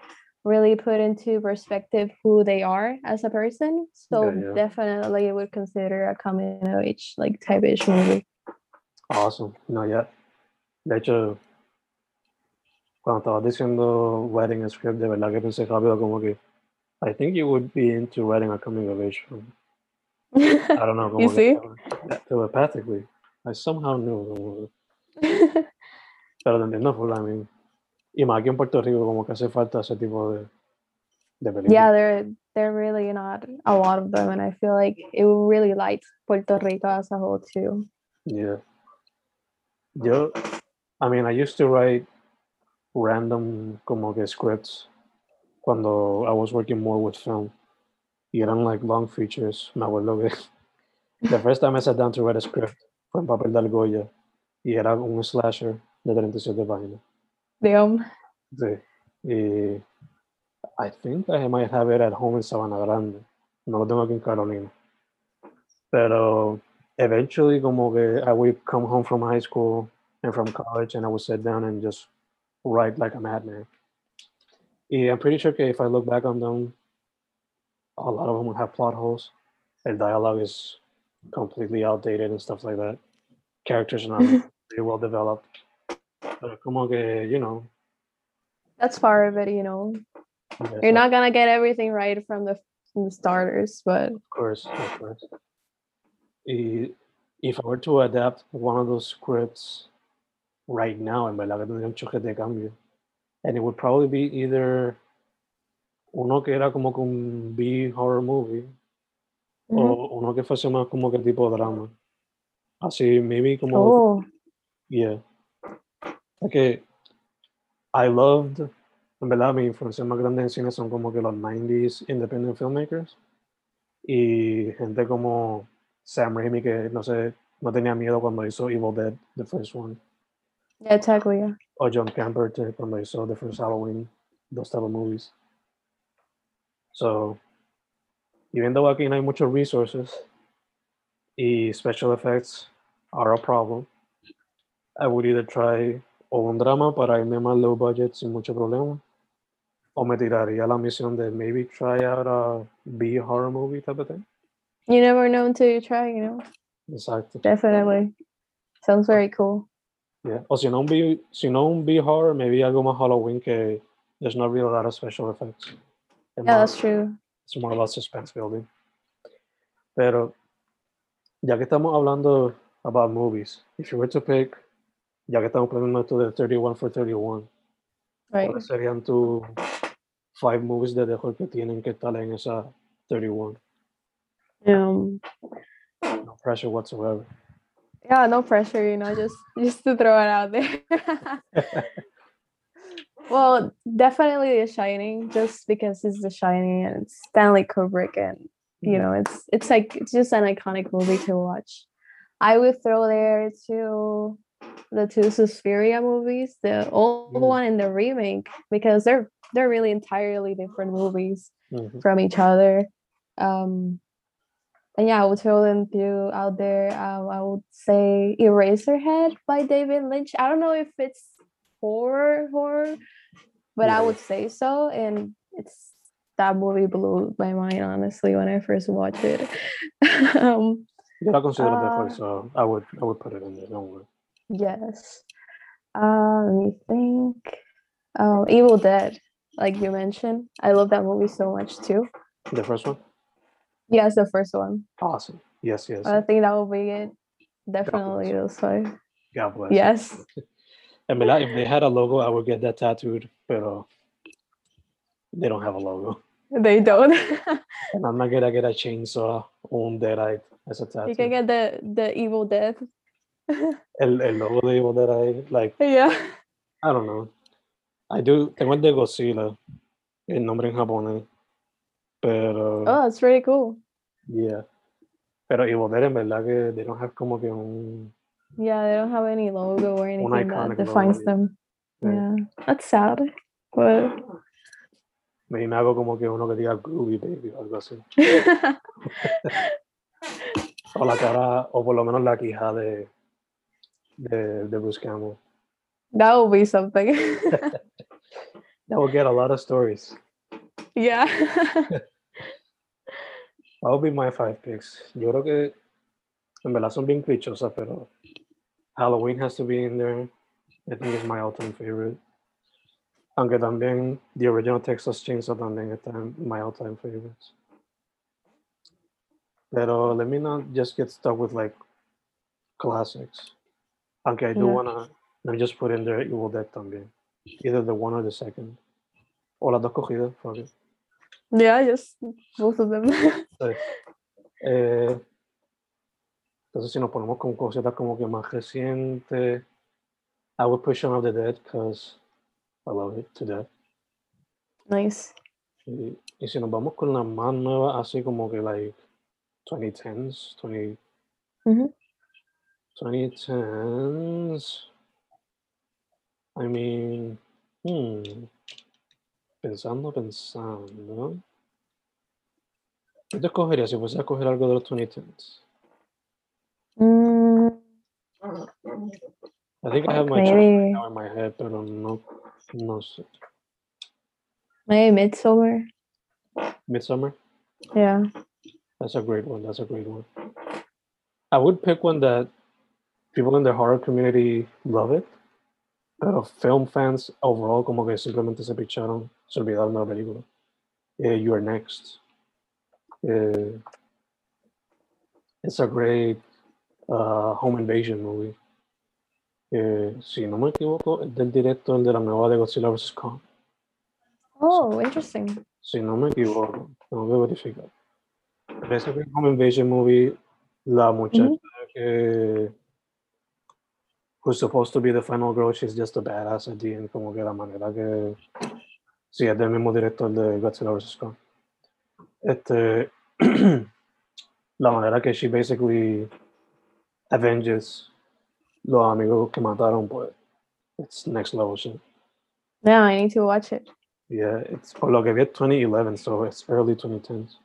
really 0.43 0.75
put 0.75 0.99
into 0.99 1.41
perspective 1.41 2.09
who 2.23 2.43
they 2.43 2.63
are 2.63 2.97
as 3.05 3.23
a 3.23 3.29
person. 3.29 3.87
So 3.93 4.31
yeah. 4.31 4.53
definitely 4.55 5.31
would 5.31 5.51
consider 5.51 6.09
a 6.09 6.15
coming 6.15 6.67
of 6.67 6.81
age 6.83 7.13
like 7.17 7.39
type-ish 7.41 7.87
movie. 7.87 8.25
Awesome. 9.09 9.53
No, 9.67 9.85
yet. 9.85 10.09
De 10.85 10.97
hecho, 10.97 11.37
cuando 13.01 13.19
estabas 13.19 13.43
diciendo 13.43 14.27
writing 14.31 14.63
a 14.63 14.69
script, 14.69 14.99
de 14.99 15.07
verdad 15.07 15.31
que 15.31 15.41
pensé 15.41 15.65
rápido 15.65 15.99
como 15.99 16.19
que 16.19 16.37
I 17.01 17.13
think 17.13 17.35
you 17.35 17.47
would 17.47 17.71
be 17.73 17.93
into 17.93 18.25
writing 18.25 18.51
a 18.51 18.57
coming 18.57 18.89
of 18.89 18.99
age 18.99 19.23
film. 19.29 19.53
I 20.35 20.85
don't 20.85 20.97
know. 20.97 21.17
You 21.19 21.29
see? 21.29 21.57
telepathically. 22.27 23.07
I 23.45 23.53
somehow 23.53 23.97
knew. 23.97 24.69
pero 26.43 26.59
te 26.59 26.63
entiendo 26.63 26.93
full, 26.93 27.11
I 27.13 27.19
mean, 27.19 27.47
y 28.13 28.25
más 28.25 28.39
aquí 28.39 28.49
en 28.49 28.57
Puerto 28.57 28.81
Rico 28.81 29.05
como 29.05 29.25
que 29.25 29.33
hace 29.33 29.49
falta 29.49 29.81
ese 29.81 29.95
tipo 29.95 30.31
de, 30.31 30.47
de 31.39 31.51
películas. 31.51 31.71
yeah, 31.71 31.91
there 31.91 32.25
there 32.55 32.71
really 32.71 33.11
not 33.13 33.45
a 33.65 33.75
lot 33.75 33.99
of 33.99 34.11
them, 34.11 34.29
and 34.29 34.41
I 34.41 34.51
feel 34.51 34.73
like 34.73 34.97
it 35.13 35.25
really 35.25 35.73
light 35.73 36.03
Puerto 36.25 36.57
Rico 36.61 36.87
as 36.87 37.11
a 37.11 37.17
whole 37.17 37.39
too. 37.39 37.87
Yeah. 38.25 38.57
Yo, 40.03 40.31
I 41.01 41.09
mean, 41.09 41.25
I 41.25 41.31
used 41.31 41.57
to 41.57 41.67
write 41.67 42.05
random 42.93 43.79
como 43.85 44.13
que 44.13 44.27
scripts 44.27 44.87
cuando 45.61 46.25
I 46.25 46.33
was 46.33 46.53
working 46.53 46.81
more 46.81 47.01
with 47.01 47.15
film. 47.15 47.51
Y 48.31 48.41
eran 48.41 48.63
like 48.63 48.83
long 48.83 49.07
features. 49.07 49.71
Me 49.73 49.85
acuerdo 49.85 50.21
que 50.21 50.35
the 51.29 51.39
first 51.39 51.61
time 51.61 51.75
I 51.75 51.79
sat 51.79 51.97
down 51.97 52.11
to 52.13 52.23
write 52.23 52.37
a 52.37 52.41
script 52.41 52.75
fue 53.11 53.21
en 53.21 53.27
papel 53.27 53.53
de 53.53 53.59
argolla 53.59 54.07
y 54.63 54.75
era 54.75 54.95
un 54.95 55.23
slasher 55.23 55.81
de 56.03 56.13
37 56.13 56.65
páginas. 56.65 57.01
Damn. 57.59 58.05
Sí. 58.55 58.79
Y 59.23 59.83
I 60.77 60.91
think 61.01 61.27
I 61.29 61.47
might 61.47 61.71
have 61.71 61.89
it 61.89 62.01
at 62.01 62.13
home 62.13 62.37
in 62.37 62.43
Sabana 62.43 62.77
Grande. 62.85 63.19
No 63.65 63.79
lo 63.79 63.87
tengo 63.87 64.03
aquí 64.03 64.13
en 64.13 64.19
Carolina. 64.19 64.71
Pero 65.89 66.59
eventually 66.97 67.59
como 67.59 67.91
que 67.91 68.21
I 68.25 68.33
would 68.33 68.63
come 68.65 68.85
home 68.85 69.03
from 69.03 69.21
high 69.21 69.39
school 69.39 69.89
and 70.23 70.33
from 70.33 70.47
college 70.51 70.95
and 70.95 71.05
I 71.05 71.09
would 71.09 71.21
sit 71.21 71.43
down 71.43 71.63
and 71.63 71.81
just 71.81 72.07
write 72.63 72.97
like 72.97 73.15
a 73.15 73.19
madman. 73.19 73.65
Y 74.89 75.09
I'm 75.09 75.19
pretty 75.19 75.37
sure 75.37 75.53
if 75.57 75.81
I 75.81 75.85
look 75.85 76.05
back 76.05 76.25
on 76.25 76.39
them, 76.39 76.73
a 77.97 78.09
lot 78.09 78.27
of 78.29 78.37
them 78.37 78.47
will 78.47 78.53
have 78.55 78.73
plot 78.73 78.93
holes. 78.93 79.31
El 79.85 79.97
dialogue 79.97 80.41
is 80.41 80.77
completely 81.31 81.83
outdated 81.83 82.31
and 82.31 82.41
stuff 82.41 82.63
like 82.63 82.77
that. 82.77 82.97
Characters 83.65 84.05
are 84.05 84.19
not 84.19 84.21
very 84.69 84.81
well 84.81 84.97
developed. 84.97 85.59
Pero 86.21 86.57
como 86.63 86.87
que, 86.87 87.23
you 87.27 87.39
know, 87.39 87.63
That's 88.79 88.99
part 88.99 89.27
of 89.27 89.37
it, 89.37 89.49
you 89.49 89.63
know. 89.63 89.95
yeah, 90.61 90.71
You're 90.83 90.91
so- 90.91 91.01
not 91.01 91.11
gonna 91.11 91.31
get 91.31 91.49
everything 91.49 91.91
right 91.91 92.25
from 92.25 92.45
the 92.45 92.59
from 92.93 93.05
the 93.05 93.11
starters, 93.11 93.81
but 93.85 94.11
Of 94.13 94.21
course, 94.29 94.65
of 94.65 94.99
course. 94.99 95.23
Y- 96.47 96.91
If 97.43 97.59
I 97.59 97.67
were 97.67 97.77
to 97.81 98.01
adapt 98.01 98.45
one 98.51 98.77
of 98.79 98.87
those 98.87 99.05
scripts 99.05 99.89
right 100.67 100.97
now, 100.97 101.27
en 101.27 101.37
verdad 101.37 101.59
que 101.59 101.65
tendría 101.67 101.85
un 101.87 101.93
choque 101.93 102.19
de 102.19 102.33
cambio. 102.33 102.71
And 103.43 103.55
it 103.55 103.59
would 103.61 103.77
probably 103.77 104.07
be 104.07 104.23
either 104.35 104.97
uno 106.13 106.41
que 106.41 106.53
era 106.55 106.71
como 106.71 106.91
que 106.91 106.99
un 107.01 107.55
B 107.55 107.91
horror 107.95 108.21
movie 108.23 108.65
Mhm. 109.69 109.77
o 109.79 110.07
uno 110.17 110.33
que 110.33 110.43
fuese 110.43 110.67
más 110.69 110.87
como 110.87 111.11
que 111.11 111.19
tipo 111.19 111.47
drama. 111.51 111.89
Así, 112.81 113.19
maybe 113.21 113.57
como, 113.59 113.77
oh, 113.77 114.25
yeah. 114.89 115.19
Que 116.49 116.81
I 117.93 118.07
loved, 118.07 118.61
en 119.21 119.29
verdad, 119.29 119.53
mi 119.53 119.65
influencia 119.65 120.03
más 120.03 120.17
grande 120.17 120.41
en 120.41 120.49
cine 120.49 120.71
son 120.71 120.89
como 120.89 121.11
que 121.13 121.21
los 121.21 121.33
90s 121.35 122.03
independent 122.07 122.57
filmmakers 122.57 123.15
y 124.03 124.71
gente 124.77 125.07
como 125.07 125.67
Sam 126.07 126.37
Raimi 126.37 126.61
que 126.61 126.89
no 126.89 127.03
sé, 127.03 127.33
no 127.59 127.71
tenía 127.71 127.93
miedo 127.93 128.21
cuando 128.21 128.45
hizo 128.45 128.69
Evil 128.69 128.93
Dead, 128.93 129.13
the 129.35 129.43
first 129.43 129.75
one, 129.75 129.97
yeah, 130.79 130.95
exactly. 130.95 131.39
Yeah. 131.39 131.55
o 131.79 131.89
John 131.89 132.07
Carpenter 132.07 132.73
cuando 132.73 132.97
hizo 132.97 133.27
the 133.27 133.35
first 133.35 133.59
Halloween, 133.59 134.07
those 134.49 134.69
type 134.69 134.83
of 134.83 134.91
movies. 134.91 135.31
So, 136.93 137.37
even 138.53 138.73
though 138.73 138.87
aquí 138.87 139.09
no 139.09 139.15
hay 139.15 139.21
muchos 139.21 139.51
resources 139.51 140.13
y 141.37 141.73
special 141.73 142.13
effects 142.13 142.67
are 143.11 143.33
a 143.33 143.37
problem, 143.37 143.85
I 144.99 145.07
would 145.07 145.25
either 145.25 145.43
try 145.43 146.01
o 146.29 146.49
un 146.49 146.57
drama 146.57 146.95
para 146.95 147.19
irme 147.19 147.39
más 147.39 147.57
low 147.59 147.75
budget 147.75 148.15
sin 148.15 148.31
mucho 148.31 148.53
problema, 148.53 148.97
o 149.93 150.05
me 150.05 150.15
tiraría 150.17 150.65
la 150.67 150.77
misión 150.77 151.17
de 151.17 151.31
maybe 151.31 151.65
try 151.65 152.05
out 152.05 152.27
a 152.27 152.65
B 152.85 153.19
horror 153.19 153.51
movie 153.51 153.81
type 153.81 153.99
of 153.99 154.07
thing. 154.07 154.25
You 154.87 155.01
never 155.01 155.27
know 155.29 155.45
until 155.45 155.67
you 155.67 155.81
try, 155.81 156.09
you 156.09 156.21
know. 156.21 156.41
Exacto. 156.89 157.41
Definitely. 157.41 158.13
Sounds 158.85 159.05
very 159.07 159.29
cool. 159.29 159.67
Yeah. 160.23 160.39
O 160.49 160.55
si 160.55 160.69
no 160.69 160.79
un 160.79 160.85
B, 160.85 161.19
si 161.31 161.49
no 161.49 161.67
un 161.67 161.83
B 161.85 161.99
horror, 161.99 162.33
maybe 162.33 162.59
algo 162.63 162.83
más 162.83 162.97
Halloween 162.97 163.39
que 163.41 163.81
there's 164.21 164.35
not 164.35 164.51
really 164.51 164.67
a 164.67 164.71
lot 164.71 164.85
of 164.85 164.93
special 164.93 165.29
effects. 165.29 165.73
Yeah, 166.37 166.43
más- 166.43 166.71
that's 166.71 166.77
true. 166.77 167.13
It's 167.45 167.55
more 167.57 167.73
about 167.73 167.89
suspense 167.89 168.31
building. 168.33 168.67
Pero, 169.95 170.33
ya 171.41 171.57
que 171.57 171.63
estamos 171.65 171.93
hablando 171.95 172.53
about 172.83 173.11
movies, 173.11 173.63
if 173.77 173.91
you 173.91 173.97
were 173.97 174.07
to 174.07 174.21
pick, 174.21 174.55
ya 175.27 175.39
que 175.39 175.47
estamos 175.47 175.69
planeando 175.69 176.01
esto 176.01 176.17
de 176.17 176.31
31 176.31 176.75
for 176.75 176.89
31, 176.89 177.47
Right. 178.29 178.47
¿cuáles 178.49 178.65
serían 178.67 179.01
tus 179.03 179.41
five 180.33 180.59
movies 180.61 180.93
de 180.93 181.05
terror 181.05 181.35
que 181.35 181.47
tienen 181.47 181.81
que 181.81 181.91
estar 181.91 182.15
en 182.17 182.33
esa 182.33 182.65
31? 183.07 183.57
Um 184.65 185.19
No 186.03 186.35
pressure 186.43 186.69
whatsoever. 186.69 187.25
yeah, 188.05 188.25
no 188.27 188.41
pressure, 188.41 188.87
you 188.89 188.97
know, 188.97 189.13
just 189.15 189.35
just 189.59 189.83
to 189.83 189.95
throw 189.97 190.17
it 190.21 190.27
out 190.27 190.51
there. 190.51 191.41
well, 193.29 193.73
definitely 193.95 194.59
The 194.61 194.67
Shining, 194.67 195.29
just 195.31 195.67
because 195.67 196.03
it's 196.03 196.21
The 196.21 196.29
Shining 196.29 196.85
and 196.85 197.03
it's 197.03 197.19
Stanley 197.29 197.63
Kubrick, 197.63 198.17
and 198.17 198.49
you 198.81 198.97
know, 198.99 199.13
it's 199.13 199.43
it's 199.51 199.69
like 199.69 199.95
it's 199.95 200.11
just 200.11 200.33
an 200.33 200.43
iconic 200.43 200.91
movie 200.93 201.17
to 201.25 201.37
watch. 201.37 201.85
I 202.39 202.57
would 202.57 202.81
throw 202.83 203.07
there 203.07 203.51
to 203.67 204.37
the 204.91 205.07
two 205.07 205.31
Suspiria 205.31 206.01
movies, 206.01 206.55
the 206.63 206.89
old 206.89 207.33
Mm. 207.35 207.41
one 207.41 207.63
and 207.63 207.79
the 207.79 207.91
remake, 207.91 208.47
because 208.71 209.03
they're 209.03 209.29
they're 209.53 209.69
really 209.69 209.91
entirely 209.91 210.55
different 210.55 210.91
movies 210.91 211.51
Mhm. 211.73 212.01
from 212.01 212.19
each 212.19 212.37
other. 212.39 212.85
Um, 213.37 213.99
and 214.97 215.07
yeah, 215.07 215.21
I 215.21 215.25
would 215.25 215.39
throw 215.39 215.61
them 215.63 215.85
through 215.87 216.31
out 216.31 216.57
there. 216.57 216.89
Um, 216.91 217.29
I 217.29 217.41
would 217.41 217.61
say 217.71 218.35
Eraserhead 218.39 219.35
by 219.47 219.63
David 219.63 220.03
Lynch. 220.05 220.31
I 220.37 220.49
don't 220.49 220.59
know 220.59 220.73
if 220.73 220.89
it's 220.97 221.23
horror 221.81 222.47
horror, 222.51 222.95
but 223.75 223.89
I 223.89 224.01
would 224.01 224.17
say 224.19 224.47
so. 224.47 224.89
And 224.89 225.35
it's 225.53 225.93
that 226.37 226.55
movie 226.55 226.87
blew 226.87 227.35
my 227.37 227.53
mind 227.53 227.81
honestly 227.83 228.35
when 228.35 228.47
I 228.47 228.59
first 228.59 228.89
watched 228.89 229.23
it. 229.23 229.41
um, 230.35 230.85
Yo 231.19 231.31
la 231.31 231.41
considero 231.41 231.77
Uh, 231.77 231.89
different, 231.89 232.11
so 232.13 232.51
I 232.55 232.63
would 232.63 232.85
I 233.01 233.05
would 233.05 233.19
put 233.19 233.33
it 233.33 233.41
in 233.43 233.55
there. 233.55 233.67
Don't 233.67 233.87
worry. 233.89 234.05
yes. 234.49 235.23
Uh, 235.95 236.43
let 236.45 236.53
me 236.53 236.71
think. 236.87 237.57
Um, 238.19 238.45
Evil 238.49 238.77
Dead, 238.77 239.19
like 239.57 239.77
you 239.79 239.91
mentioned. 239.91 240.49
I 240.61 240.71
love 240.73 240.89
that 240.89 241.03
movie 241.03 241.27
so 241.27 241.51
much 241.51 241.77
too. 241.79 242.07
The 242.51 242.63
first 242.63 242.85
one, 242.87 242.97
Yes, 243.89 244.15
the 244.15 244.27
first 244.31 244.53
one. 244.53 244.83
awesome. 245.01 245.39
Yes, 245.61 245.89
yes. 245.89 246.05
I 246.05 246.21
think 246.21 246.41
that 246.41 246.51
will 246.53 246.65
be 246.65 246.89
it. 246.89 247.11
Definitely 247.69 248.31
those 248.31 248.57
five. 248.59 248.85
God 249.33 249.55
bless. 249.55 249.71
Yes. 249.71 250.25
En 251.09 251.19
verdad, 251.19 251.41
if 251.41 251.55
they 251.55 251.65
had 251.65 251.83
a 251.83 251.87
logo, 251.87 252.17
I 252.19 252.29
would 252.29 252.45
get 252.45 252.61
that 252.61 252.77
tattooed, 252.77 253.29
pero 253.47 253.87
they 255.33 255.47
don't 255.47 255.63
have 255.63 255.75
a 255.75 255.79
logo. 255.79 256.21
They 256.51 256.79
don't. 256.79 257.11
And 257.93 258.05
I'm 258.05 258.17
not 258.17 258.29
gonna 258.29 258.51
get 258.51 258.65
a 258.65 258.69
chainsaw 258.69 259.45
on 259.69 259.93
un 259.93 259.99
deadite 259.99 260.41
as 260.69 260.81
a 260.81 260.85
tattoo. 260.85 261.09
you 261.09 261.15
can 261.15 261.29
get 261.29 261.47
the 261.47 261.79
the 261.81 262.17
Evil 262.17 262.45
Dead. 262.45 262.75
el, 263.99 264.21
el 264.21 264.35
logo 264.37 264.61
de 264.61 264.77
Evil 264.77 264.93
Dead 264.93 265.09
Eye, 265.09 265.43
like, 265.49 265.75
yeah. 265.79 266.13
I 266.83 266.93
don't 266.93 267.05
know. 267.05 267.29
I 268.09 268.21
do, 268.21 268.53
tengo 268.57 268.73
el 268.73 268.81
de 268.81 268.91
Godzilla, 268.91 269.57
el 270.27 270.45
nombre 270.45 270.69
en 270.69 270.75
japonés, 270.75 271.23
pero, 272.21 272.81
Oh, 272.81 273.03
that's 273.03 273.19
pretty 273.19 273.41
cool. 273.41 273.77
yeah. 274.27 274.61
Pero 275.47 275.65
Evil 275.65 275.93
en 276.03 276.13
verdad 276.13 276.43
que 276.43 276.71
they 276.73 276.83
don't 276.83 276.99
have 277.01 277.13
como 277.13 277.39
que 277.39 277.49
un, 277.49 278.13
Yeah, 278.57 278.83
they 278.83 278.95
don't 278.95 279.11
have 279.11 279.25
any 279.27 279.49
logo 279.51 279.95
or 279.97 280.07
anything 280.07 280.47
that 280.49 280.75
defines 280.77 281.23
them. 281.23 281.57
Yeah. 282.01 282.11
Yeah, 282.11 282.35
that's 282.65 282.85
sad. 282.85 283.19
But 283.73 284.23
me 285.49 285.65
hago 285.67 285.95
como 285.95 286.17
que 286.17 286.27
uno 286.27 286.47
que 286.47 286.55
diga 286.55 286.75
Groovy 286.75 287.17
Baby 287.17 287.53
o 287.55 287.61
algo 287.61 287.77
así. 287.77 287.97
O 290.95 291.05
la 291.05 291.15
cara, 291.15 291.67
o 291.73 291.83
por 291.85 291.95
lo 291.95 292.03
menos 292.03 292.21
la 292.23 292.37
quija 292.37 292.73
de, 292.73 293.07
de, 294.17 294.67
de 294.67 294.77
Bruce 294.79 294.99
Campbell. 294.99 295.37
that 296.13 296.35
will 296.35 296.49
be 296.49 296.65
something. 296.65 297.13
That 298.89 298.97
would 298.99 299.11
get 299.11 299.25
a 299.25 299.31
lot 299.31 299.51
of 299.51 299.59
stories. 299.59 300.15
Yeah. 300.97 301.25
That 303.83 303.91
would 303.91 304.01
be 304.01 304.09
my 304.09 304.31
five 304.31 304.61
picks. 304.63 305.01
Yo 305.13 305.29
creo 305.31 305.43
que 305.43 305.73
en 306.65 306.73
verdad 306.73 306.89
son 306.89 307.05
bien 307.05 307.21
clichosas, 307.21 307.71
pero 307.75 308.07
Halloween 308.97 309.39
has 309.39 309.55
to 309.55 309.63
be 309.63 309.83
in 309.83 309.97
there. 309.99 310.27
I 310.91 310.95
think 310.95 311.13
it's 311.13 311.23
my 311.23 311.39
all-time 311.39 311.73
favorite. 311.73 312.17
Aunque 313.37 313.59
también 313.59 314.19
the 314.35 314.47
original 314.47 314.79
Texas 314.81 315.23
Chainsaw 315.23 315.55
también 315.55 315.91
está 315.91 316.09
en 316.09 316.33
my 316.37 316.59
all-time 316.59 316.97
favorites. 316.97 317.53
Pero 319.71 320.15
let 320.15 320.27
me 320.27 320.39
not 320.39 320.63
just 320.73 320.97
get 320.97 321.11
stuck 321.11 321.37
with 321.37 321.53
like 321.53 321.75
classics. 322.79 323.51
Aunque 324.25 324.43
I 324.49 324.53
do 324.53 324.65
Yeah. 324.65 324.73
wanna 324.73 325.07
let 325.43 325.51
me 325.53 325.57
just 325.59 325.77
put 325.77 325.91
in 325.91 326.03
there 326.03 326.21
Evil 326.23 326.49
Dead 326.49 326.65
también. 326.71 327.07
Either 327.63 327.83
the 327.83 327.93
one 327.93 328.15
or 328.15 328.23
the 328.23 328.31
second. 328.31 328.75
O 329.61 329.69
las 329.69 329.81
dos 329.83 329.91
cogidas, 329.93 330.33
fuck 330.41 330.57
it. 330.57 330.69
Yeah, 331.51 331.83
just 331.85 332.17
both 332.57 332.79
of 332.79 332.89
them. 332.89 333.09
Eh, 334.61 335.19
entonces, 336.73 336.91
si 336.91 336.99
nos 336.99 337.09
ponemos 337.11 337.37
con 337.37 337.55
cositas 337.55 337.93
como 337.93 338.17
que 338.17 338.25
más 338.25 338.51
recientes, 338.51 339.63
I 340.59 340.65
would 340.65 340.81
push 340.83 341.01
Shaun 341.03 341.15
of 341.15 341.23
the 341.23 341.31
Dead 341.31 341.55
because 341.63 342.15
I 342.87 342.91
love 342.91 343.17
it 343.19 343.27
to 343.35 343.45
death. 343.45 343.67
nice. 344.89 345.33
Y, 345.85 346.17
y 346.39 346.47
si 346.47 346.59
nos 346.59 346.69
vamos 346.69 346.95
con 346.95 347.13
las 347.13 347.25
más 347.25 347.53
nuevas, 347.53 347.95
así 347.97 348.23
como 348.23 348.49
que 348.49 348.57
like 348.61 348.95
2010s, 349.69 350.55
20, 350.63 350.97
Ujú. 351.65 351.93
2010s, 352.99 354.89
I 356.59 356.67
mean, 356.67 357.37
hmm, 357.83 358.47
pensando, 359.67 360.11
pensando. 360.11 361.37
¿Qué 363.29 363.39
te 363.39 363.47
escogerías 363.47 363.89
si 363.89 363.97
fuese 363.97 364.19
a 364.19 364.23
coger 364.23 364.47
algo 364.47 364.67
de 364.67 364.73
los 364.75 364.83
2010s? 364.85 365.61
Mm, 366.95 367.67
I 369.83 369.89
think 369.91 370.09
I 370.09 370.13
have 370.13 370.27
my 370.27 370.41
choice 370.43 370.55
right 370.55 370.55
maybe 370.55 370.91
now 370.93 371.07
in 371.07 371.13
my 371.13 371.27
head, 371.27 371.53
pero 371.57 371.83
no, 371.83 372.21
no 372.73 373.01
sé. 373.01 373.25
maybe 374.87 375.11
Midsommar. 375.11 375.85
Midsommar? 376.89 377.33
Yeah. 377.93 378.23
That's 378.99 379.15
a 379.15 379.21
great 379.21 379.45
one. 379.45 379.63
That's 379.63 379.79
a 379.79 379.85
great 379.85 380.07
one. 380.07 380.25
I 381.51 381.57
would 381.57 381.83
pick 381.83 382.03
one 382.03 382.19
that 382.21 382.47
people 383.33 383.55
in 383.57 383.63
the 383.63 383.73
horror 383.73 383.99
community 383.99 384.67
love 384.85 385.11
it, 385.11 385.27
pero 386.19 386.41
film 386.43 386.87
fans 386.87 387.31
overall 387.43 387.83
como 387.83 388.05
que 388.05 388.17
simplemente 388.17 388.63
se 388.63 388.73
picharon, 388.73 389.29
se 389.47 389.59
olvidaron 389.59 389.93
de 389.93 389.99
la 389.99 390.05
película. 390.05 390.41
Eh, 391.19 391.39
you 391.41 391.53
are 391.53 391.61
next. 391.61 392.19
Eh, 393.23 393.79
it's 395.63 395.79
a 395.79 395.87
great 395.87 396.37
uh, 397.09 397.53
home 397.55 397.79
invasion 397.79 398.21
movie. 398.21 398.55
Eh, 399.71 400.15
si 400.21 400.45
no 400.47 400.57
me 400.57 400.69
equivoco, 400.69 401.23
es 401.23 401.33
del 401.33 401.51
director 401.51 402.01
de 402.01 402.13
la 402.13 402.19
nueva 402.19 402.49
de 402.49 402.57
Godzilla 402.57 402.89
vs. 402.89 403.11
Kong. 403.11 403.39
Oh, 404.59 405.01
interesting. 405.01 405.63
Si 405.81 405.99
no 405.99 406.15
me 406.17 406.29
equivoco, 406.29 406.91
tengo 407.09 407.27
que 407.27 407.47
verificar. 407.47 407.89
Pero 408.67 408.95
ese 408.95 409.11
fue 409.11 409.25
Home 409.33 409.49
Invasion 409.49 409.89
Movie, 409.89 410.35
la 410.85 411.11
muchacha 411.11 411.59
que 411.93 412.71
who's 414.43 414.59
supposed 414.59 414.93
to 414.93 415.01
be 415.01 415.11
the 415.11 415.21
final 415.21 415.53
girl, 415.53 415.73
she's 415.73 415.93
just 415.93 416.15
a 416.15 416.21
badass 416.21 416.71
at 416.71 416.79
the 416.79 416.93
end, 416.93 417.11
como 417.11 417.33
que 417.33 417.43
la 417.43 417.53
manera 417.53 417.91
que 417.91 418.35
sí, 419.29 419.47
es 419.47 419.57
del 419.57 419.69
mismo 419.69 419.93
director 419.93 420.29
de 420.31 420.59
Godzilla 420.59 420.91
vs. 420.91 421.17
Kong. 421.17 421.35
Este, 422.41 423.11
la 424.79 424.91
manera 424.91 425.21
que 425.21 425.33
she 425.33 425.47
basically 425.47 426.27
avenges 427.29 428.11
los 428.83 429.11
amigos 429.11 429.51
que 429.51 429.61
mataron, 429.61 430.07
pues, 430.07 430.29
it's 430.97 431.27
next 431.27 431.53
level 431.53 431.75
shit. 431.75 431.99
Yeah, 432.83 433.03
I 433.03 433.15
need 433.15 433.33
to 433.33 433.45
watch 433.45 433.71
it. 433.71 433.87
Yeah, 434.29 434.61
it's 434.69 434.93
por 434.93 435.11
lo 435.11 435.23
que 435.23 435.33
vi 435.33 435.43
es 435.43 435.53
2011, 435.53 436.17
so 436.17 436.43
it's 436.45 436.65
early 436.69 436.95
2010s. 436.95 437.59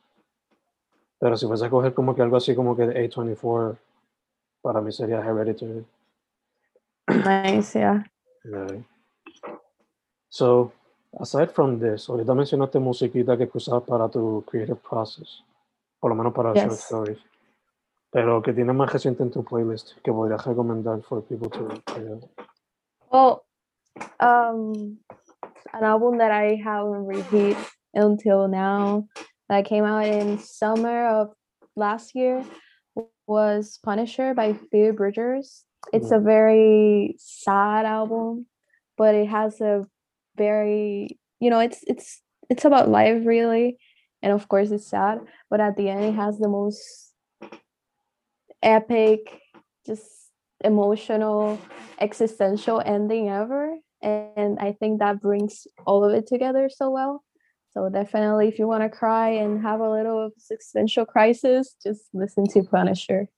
Pero 1.20 1.36
si 1.36 1.46
fuese 1.46 1.66
a 1.66 1.70
coger 1.70 1.94
como 1.94 2.14
que 2.14 2.22
algo 2.22 2.36
así 2.36 2.54
como 2.54 2.76
que 2.76 2.86
de 2.86 3.08
A24, 3.08 3.76
para 4.62 4.80
mí 4.80 4.92
sería 4.92 5.20
Hereditary. 5.20 5.84
Nice, 7.08 7.78
yeah. 7.78 8.04
Yeah. 8.44 8.82
So, 10.28 10.72
aside 11.18 11.50
from 11.52 11.78
this, 11.78 12.08
ahorita 12.08 12.34
mencionaste 12.34 12.78
musiquita 12.78 13.36
que 13.36 13.48
usabas 13.52 13.84
para 13.84 14.08
tu 14.08 14.42
creative 14.46 14.80
process, 14.80 15.42
por 16.00 16.10
lo 16.10 16.16
menos 16.16 16.32
para 16.32 16.54
short 16.54 16.72
Yes. 16.72 16.84
stories. 16.84 17.18
Pero 18.10 18.42
que 18.42 18.52
tiene 18.52 18.72
más 18.72 18.92
reciente 18.92 19.22
en 19.22 19.30
tu 19.30 19.42
playlist 19.42 19.98
que 20.02 20.12
podrías 20.12 20.44
recomendar 20.44 21.02
for 21.02 21.22
people 21.22 21.48
to 21.48 21.68
out. 21.96 22.28
Well, 23.10 23.44
um, 24.20 24.98
an 25.72 25.84
album 25.84 26.18
that 26.18 26.30
I 26.30 26.56
haven't 26.62 27.06
repeat 27.06 27.56
until 27.94 28.48
now 28.48 29.08
that 29.48 29.64
came 29.64 29.84
out 29.84 30.06
in 30.06 30.38
summer 30.38 31.06
of 31.06 31.34
last 31.74 32.14
year 32.14 32.44
was 33.26 33.78
Punisher 33.82 34.34
by 34.34 34.52
Phoebe 34.52 34.92
Bridgers. 34.92 35.64
It's 35.92 36.10
a 36.10 36.18
very 36.18 37.16
sad 37.18 37.86
album, 37.86 38.46
but 38.96 39.14
it 39.14 39.28
has 39.28 39.60
a 39.60 39.86
very 40.36 41.18
you 41.40 41.50
know 41.50 41.60
it's 41.60 41.80
it's 41.86 42.22
it's 42.50 42.64
about 42.64 42.88
life 42.88 43.22
really, 43.24 43.78
and 44.22 44.32
of 44.32 44.48
course 44.48 44.70
it's 44.70 44.88
sad, 44.88 45.20
but 45.50 45.60
at 45.60 45.76
the 45.76 45.88
end 45.88 46.04
it 46.04 46.14
has 46.14 46.38
the 46.38 46.48
most 46.48 47.12
epic, 48.62 49.40
just 49.86 50.30
emotional 50.62 51.58
existential 51.98 52.80
ending 52.84 53.28
ever. 53.28 53.76
And 54.02 54.58
i 54.58 54.72
think 54.72 54.98
that 54.98 55.20
brings 55.20 55.66
all 55.86 56.04
of 56.04 56.12
it 56.12 56.26
together 56.26 56.68
so 56.68 56.90
well. 56.90 57.24
So 57.70 57.88
definitely 57.88 58.48
if 58.48 58.58
you 58.58 58.66
want 58.66 58.82
to 58.82 58.88
cry 58.88 59.30
and 59.30 59.62
have 59.62 59.80
a 59.80 59.90
little 59.90 60.30
existential 60.30 61.06
crisis 61.06 61.76
just 61.82 62.02
listen 62.12 62.44
to 62.48 62.62
punisher. 62.64 63.28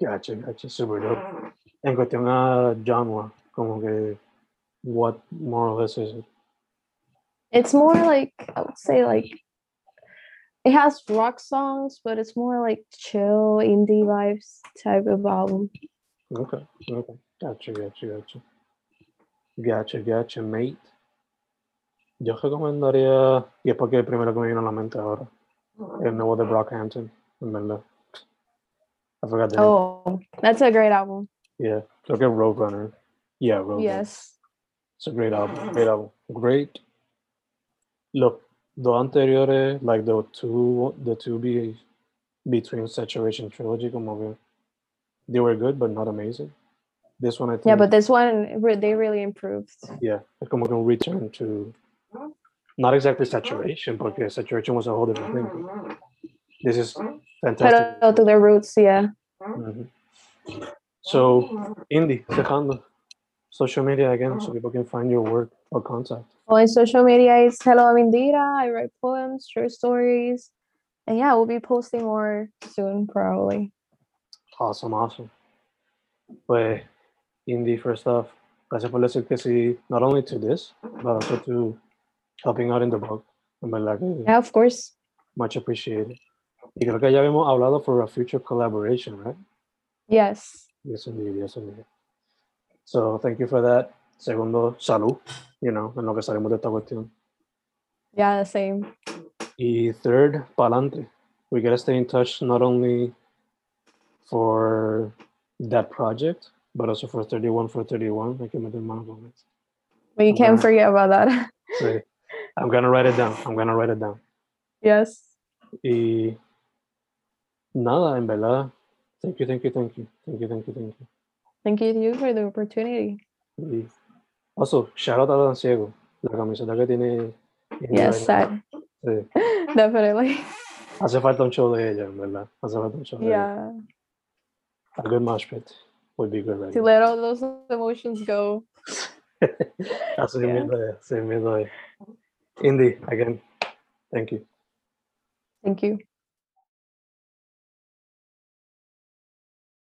Gotcha, 0.00 0.36
gotcha, 0.36 0.68
super 0.68 1.00
dope. 1.00 1.52
En 1.82 1.96
cuestión 1.96 2.28
a 2.28 2.76
genre, 2.84 3.32
como 3.52 3.80
que, 3.80 4.16
what 4.88 5.20
more 5.30 5.68
or 5.68 5.80
less 5.80 5.98
is 5.98 6.14
it? 6.14 6.24
It's 7.52 7.74
more 7.74 7.94
like 7.94 8.32
I 8.56 8.62
would 8.62 8.78
say 8.78 9.04
like 9.04 9.30
it 10.64 10.72
has 10.72 11.02
rock 11.08 11.40
songs, 11.40 12.00
but 12.02 12.18
it's 12.18 12.36
more 12.36 12.60
like 12.60 12.84
chill 12.96 13.60
indie 13.60 14.04
vibes 14.04 14.60
type 14.82 15.06
of 15.06 15.24
album. 15.26 15.70
Okay, 16.34 16.66
okay. 16.90 17.18
Gotcha, 17.40 17.72
gotcha, 17.72 18.06
gotcha. 18.06 18.42
Gotcha, 19.60 19.98
gotcha, 20.00 20.42
mate. 20.42 20.76
Yo 22.20 22.34
recomendaría, 22.34 23.46
y 23.62 23.70
es 23.70 23.76
porque 23.76 23.96
el 23.96 24.04
primero 24.04 24.34
que 24.34 24.40
me 24.40 24.48
vino 24.48 24.60
a 24.60 24.64
la 24.64 24.72
mente 24.72 24.98
ahora, 24.98 25.28
el 26.04 26.16
nuevo 26.16 26.34
de 26.36 26.44
Brockhampton, 26.44 27.10
en 27.40 27.52
verdad. 27.52 27.82
I 29.22 29.28
forgot 29.28 29.50
the 29.50 29.56
name. 29.56 29.66
Oh, 29.66 30.20
that's 30.40 30.60
a 30.60 30.70
great 30.70 30.92
album. 30.92 31.28
Yeah, 31.58 31.82
creo 32.04 32.18
que 32.18 32.26
Roadrunner. 32.26 32.92
Yeah, 33.38 33.58
Roadrunner. 33.58 33.82
Yes. 33.82 34.37
It's 34.98 35.06
a 35.06 35.12
great 35.12 35.32
album. 35.32 35.72
Great 35.72 35.86
album. 35.86 36.10
Great. 36.32 36.80
Look, 38.14 38.42
the 38.76 38.90
anteriores, 38.90 39.78
like 39.80 40.04
the 40.04 40.24
two, 40.32 40.92
the 41.04 41.14
two 41.14 41.38
be 41.38 41.76
between 42.48 42.88
Saturation 42.88 43.48
trilogy, 43.48 43.90
como 43.90 44.16
que 44.16 44.36
they 45.28 45.38
were 45.38 45.54
good, 45.54 45.78
but 45.78 45.90
not 45.90 46.08
amazing. 46.08 46.52
This 47.20 47.38
one, 47.38 47.50
I 47.50 47.54
think, 47.58 47.66
Yeah, 47.66 47.76
but 47.76 47.90
this 47.92 48.08
one 48.08 48.60
they 48.80 48.94
really 48.94 49.22
improved. 49.22 49.70
yeah, 50.00 50.18
como 50.50 50.66
que 50.66 50.74
return 50.76 51.30
to 51.30 51.72
not 52.76 52.94
exactly 52.94 53.26
saturation, 53.26 53.98
porque 53.98 54.28
saturation 54.30 54.74
was 54.74 54.88
a 54.88 54.90
whole 54.90 55.06
different 55.06 55.32
thing. 55.34 55.96
This 56.64 56.76
is 56.76 56.94
fantastic. 57.40 58.00
Pero 58.00 58.12
to 58.12 58.24
their 58.24 58.40
roots, 58.40 58.74
yeah. 58.76 59.08
Mhm. 59.40 59.86
So, 61.02 61.76
Indy, 61.88 62.24
dejando 62.28 62.82
social 63.58 63.84
media 63.84 64.12
again, 64.12 64.40
so 64.40 64.48
oh. 64.48 64.52
people 64.52 64.70
can 64.70 64.84
find 64.84 65.10
your 65.10 65.22
work 65.22 65.50
or 65.72 65.82
contact. 65.82 66.24
Well, 66.46 66.58
in 66.62 66.68
social 66.68 67.02
media, 67.02 67.34
it's 67.46 67.60
Hello 67.60 67.90
I'm 67.90 67.96
Indira. 67.96 68.46
I 68.62 68.70
write 68.70 68.92
poems, 69.02 69.48
short 69.52 69.72
stories, 69.72 70.50
and 71.08 71.18
yeah, 71.18 71.34
we'll 71.34 71.52
be 71.56 71.58
posting 71.58 72.02
more 72.02 72.50
soon, 72.62 73.08
probably. 73.08 73.72
Awesome, 74.60 74.94
awesome. 74.94 75.30
Pues, 76.46 76.82
Indy, 77.46 77.76
first 77.76 78.06
off, 78.06 78.28
gracias 78.70 78.90
por 78.92 79.00
decir 79.00 79.26
que 79.26 79.36
sí, 79.36 79.76
not 79.90 80.02
only 80.02 80.22
to 80.22 80.38
this, 80.38 80.72
but 81.02 81.14
also 81.18 81.38
to 81.38 81.76
helping 82.44 82.70
out 82.70 82.82
in 82.82 82.90
the 82.90 82.98
book. 82.98 83.24
En 83.60 83.70
verdad 83.70 83.98
que 83.98 84.22
Yeah, 84.24 84.38
of 84.38 84.52
course. 84.52 84.92
much 85.34 85.56
appreciated. 85.56 86.16
Y 86.76 86.86
creo 86.86 87.00
que 87.00 87.10
ya 87.10 87.18
habíamos 87.18 87.48
hablado 87.48 87.80
for 87.84 88.02
a 88.02 88.06
future 88.06 88.40
collaboration, 88.40 89.16
right? 89.24 89.36
Yes. 90.06 90.68
Yes, 90.84 91.08
indeed, 91.08 91.34
yes, 91.40 91.56
indeed. 91.56 91.84
So, 92.88 93.18
thank 93.18 93.38
you 93.38 93.46
for 93.46 93.60
that. 93.60 93.90
Segundo, 94.16 94.74
salud, 94.80 95.18
you 95.60 95.70
know, 95.70 95.92
en 95.94 96.06
lo 96.06 96.14
que 96.14 96.22
salimos 96.22 96.48
de 96.48 96.56
esta 96.56 96.70
cuestión. 96.70 97.10
Yeah, 98.16 98.38
the 98.38 98.46
same. 98.46 98.86
Y 99.58 99.92
third, 99.92 100.46
pa'lante. 100.56 101.06
We 101.50 101.60
gotta 101.60 101.76
stay 101.76 101.98
in 101.98 102.06
touch 102.06 102.40
not 102.40 102.62
only 102.62 103.12
for 104.24 105.12
that 105.60 105.90
project, 105.90 106.48
but 106.74 106.88
also 106.88 107.06
for 107.06 107.24
31 107.24 107.68
for 107.68 107.84
31. 107.84 108.38
Hay 108.40 108.48
que 108.48 108.58
meter 108.58 108.80
mano 108.80 109.04
con 109.04 109.32
eso. 109.34 109.44
But 110.16 110.24
you 110.24 110.34
can't 110.34 110.58
forget 110.58 110.88
about 110.88 111.10
that. 111.10 111.50
Sí. 111.78 112.00
I'm 112.56 112.70
gonna 112.70 112.88
write 112.88 113.04
it 113.04 113.18
down. 113.18 113.36
I'm 113.44 113.54
gonna 113.54 113.76
write 113.76 113.90
it 113.90 114.00
down. 114.00 114.18
yes. 114.80 115.36
Y 115.84 116.38
nada, 117.74 118.16
en 118.16 118.26
verdad. 118.26 118.70
Thank 119.20 119.38
you, 119.40 119.46
thank 119.46 119.62
you, 119.62 119.70
thank 119.70 119.98
you. 119.98 120.06
Thank 120.24 120.40
you, 120.40 120.48
thank 120.48 120.66
you, 120.66 120.72
thank 120.72 120.94
you. 120.98 121.06
Thank 121.64 121.80
you 121.80 121.92
to 121.92 122.00
you 122.00 122.14
for 122.14 122.32
the 122.32 122.44
opportunity. 122.46 123.18
Also, 124.56 124.90
shout 124.94 125.18
out 125.20 125.30
a 125.30 125.36
Dan 125.46 125.54
Ciego. 125.54 125.92
La 126.22 126.30
camiseta 126.36 126.76
que 126.76 126.86
tiene. 126.86 127.32
Yes, 127.90 128.28
right. 128.28 128.62
Sí. 129.04 129.28
Definitely. 129.76 130.40
Hace 131.00 131.20
falta 131.20 131.44
un 131.44 131.50
show 131.52 131.72
de 131.72 131.90
ella, 131.92 132.04
en 132.06 132.18
verdad. 132.18 132.48
Hace 132.60 132.74
falta 132.74 132.96
un 132.98 133.04
show. 133.04 133.20
Yeah. 133.20 133.70
A 134.96 135.02
good 135.02 135.22
mosh 135.22 135.46
pit 135.48 135.70
would 136.16 136.32
be 136.32 136.42
good 136.42 136.58
right 136.58 136.72
To 136.72 136.80
now. 136.80 136.84
let 136.84 137.02
all 137.02 137.16
those 137.16 137.44
emotions 137.70 138.22
go. 138.26 138.64
Así 140.18 140.40
Yeah. 140.40 140.52
mismo 140.54 140.72
es, 140.76 140.96
así 141.00 141.14
mismo 141.20 141.56
es. 141.58 141.70
Indy, 142.62 142.98
again, 143.06 143.40
thank 144.12 144.32
you. 144.32 144.44
Thank 145.62 145.82
you. 145.84 145.98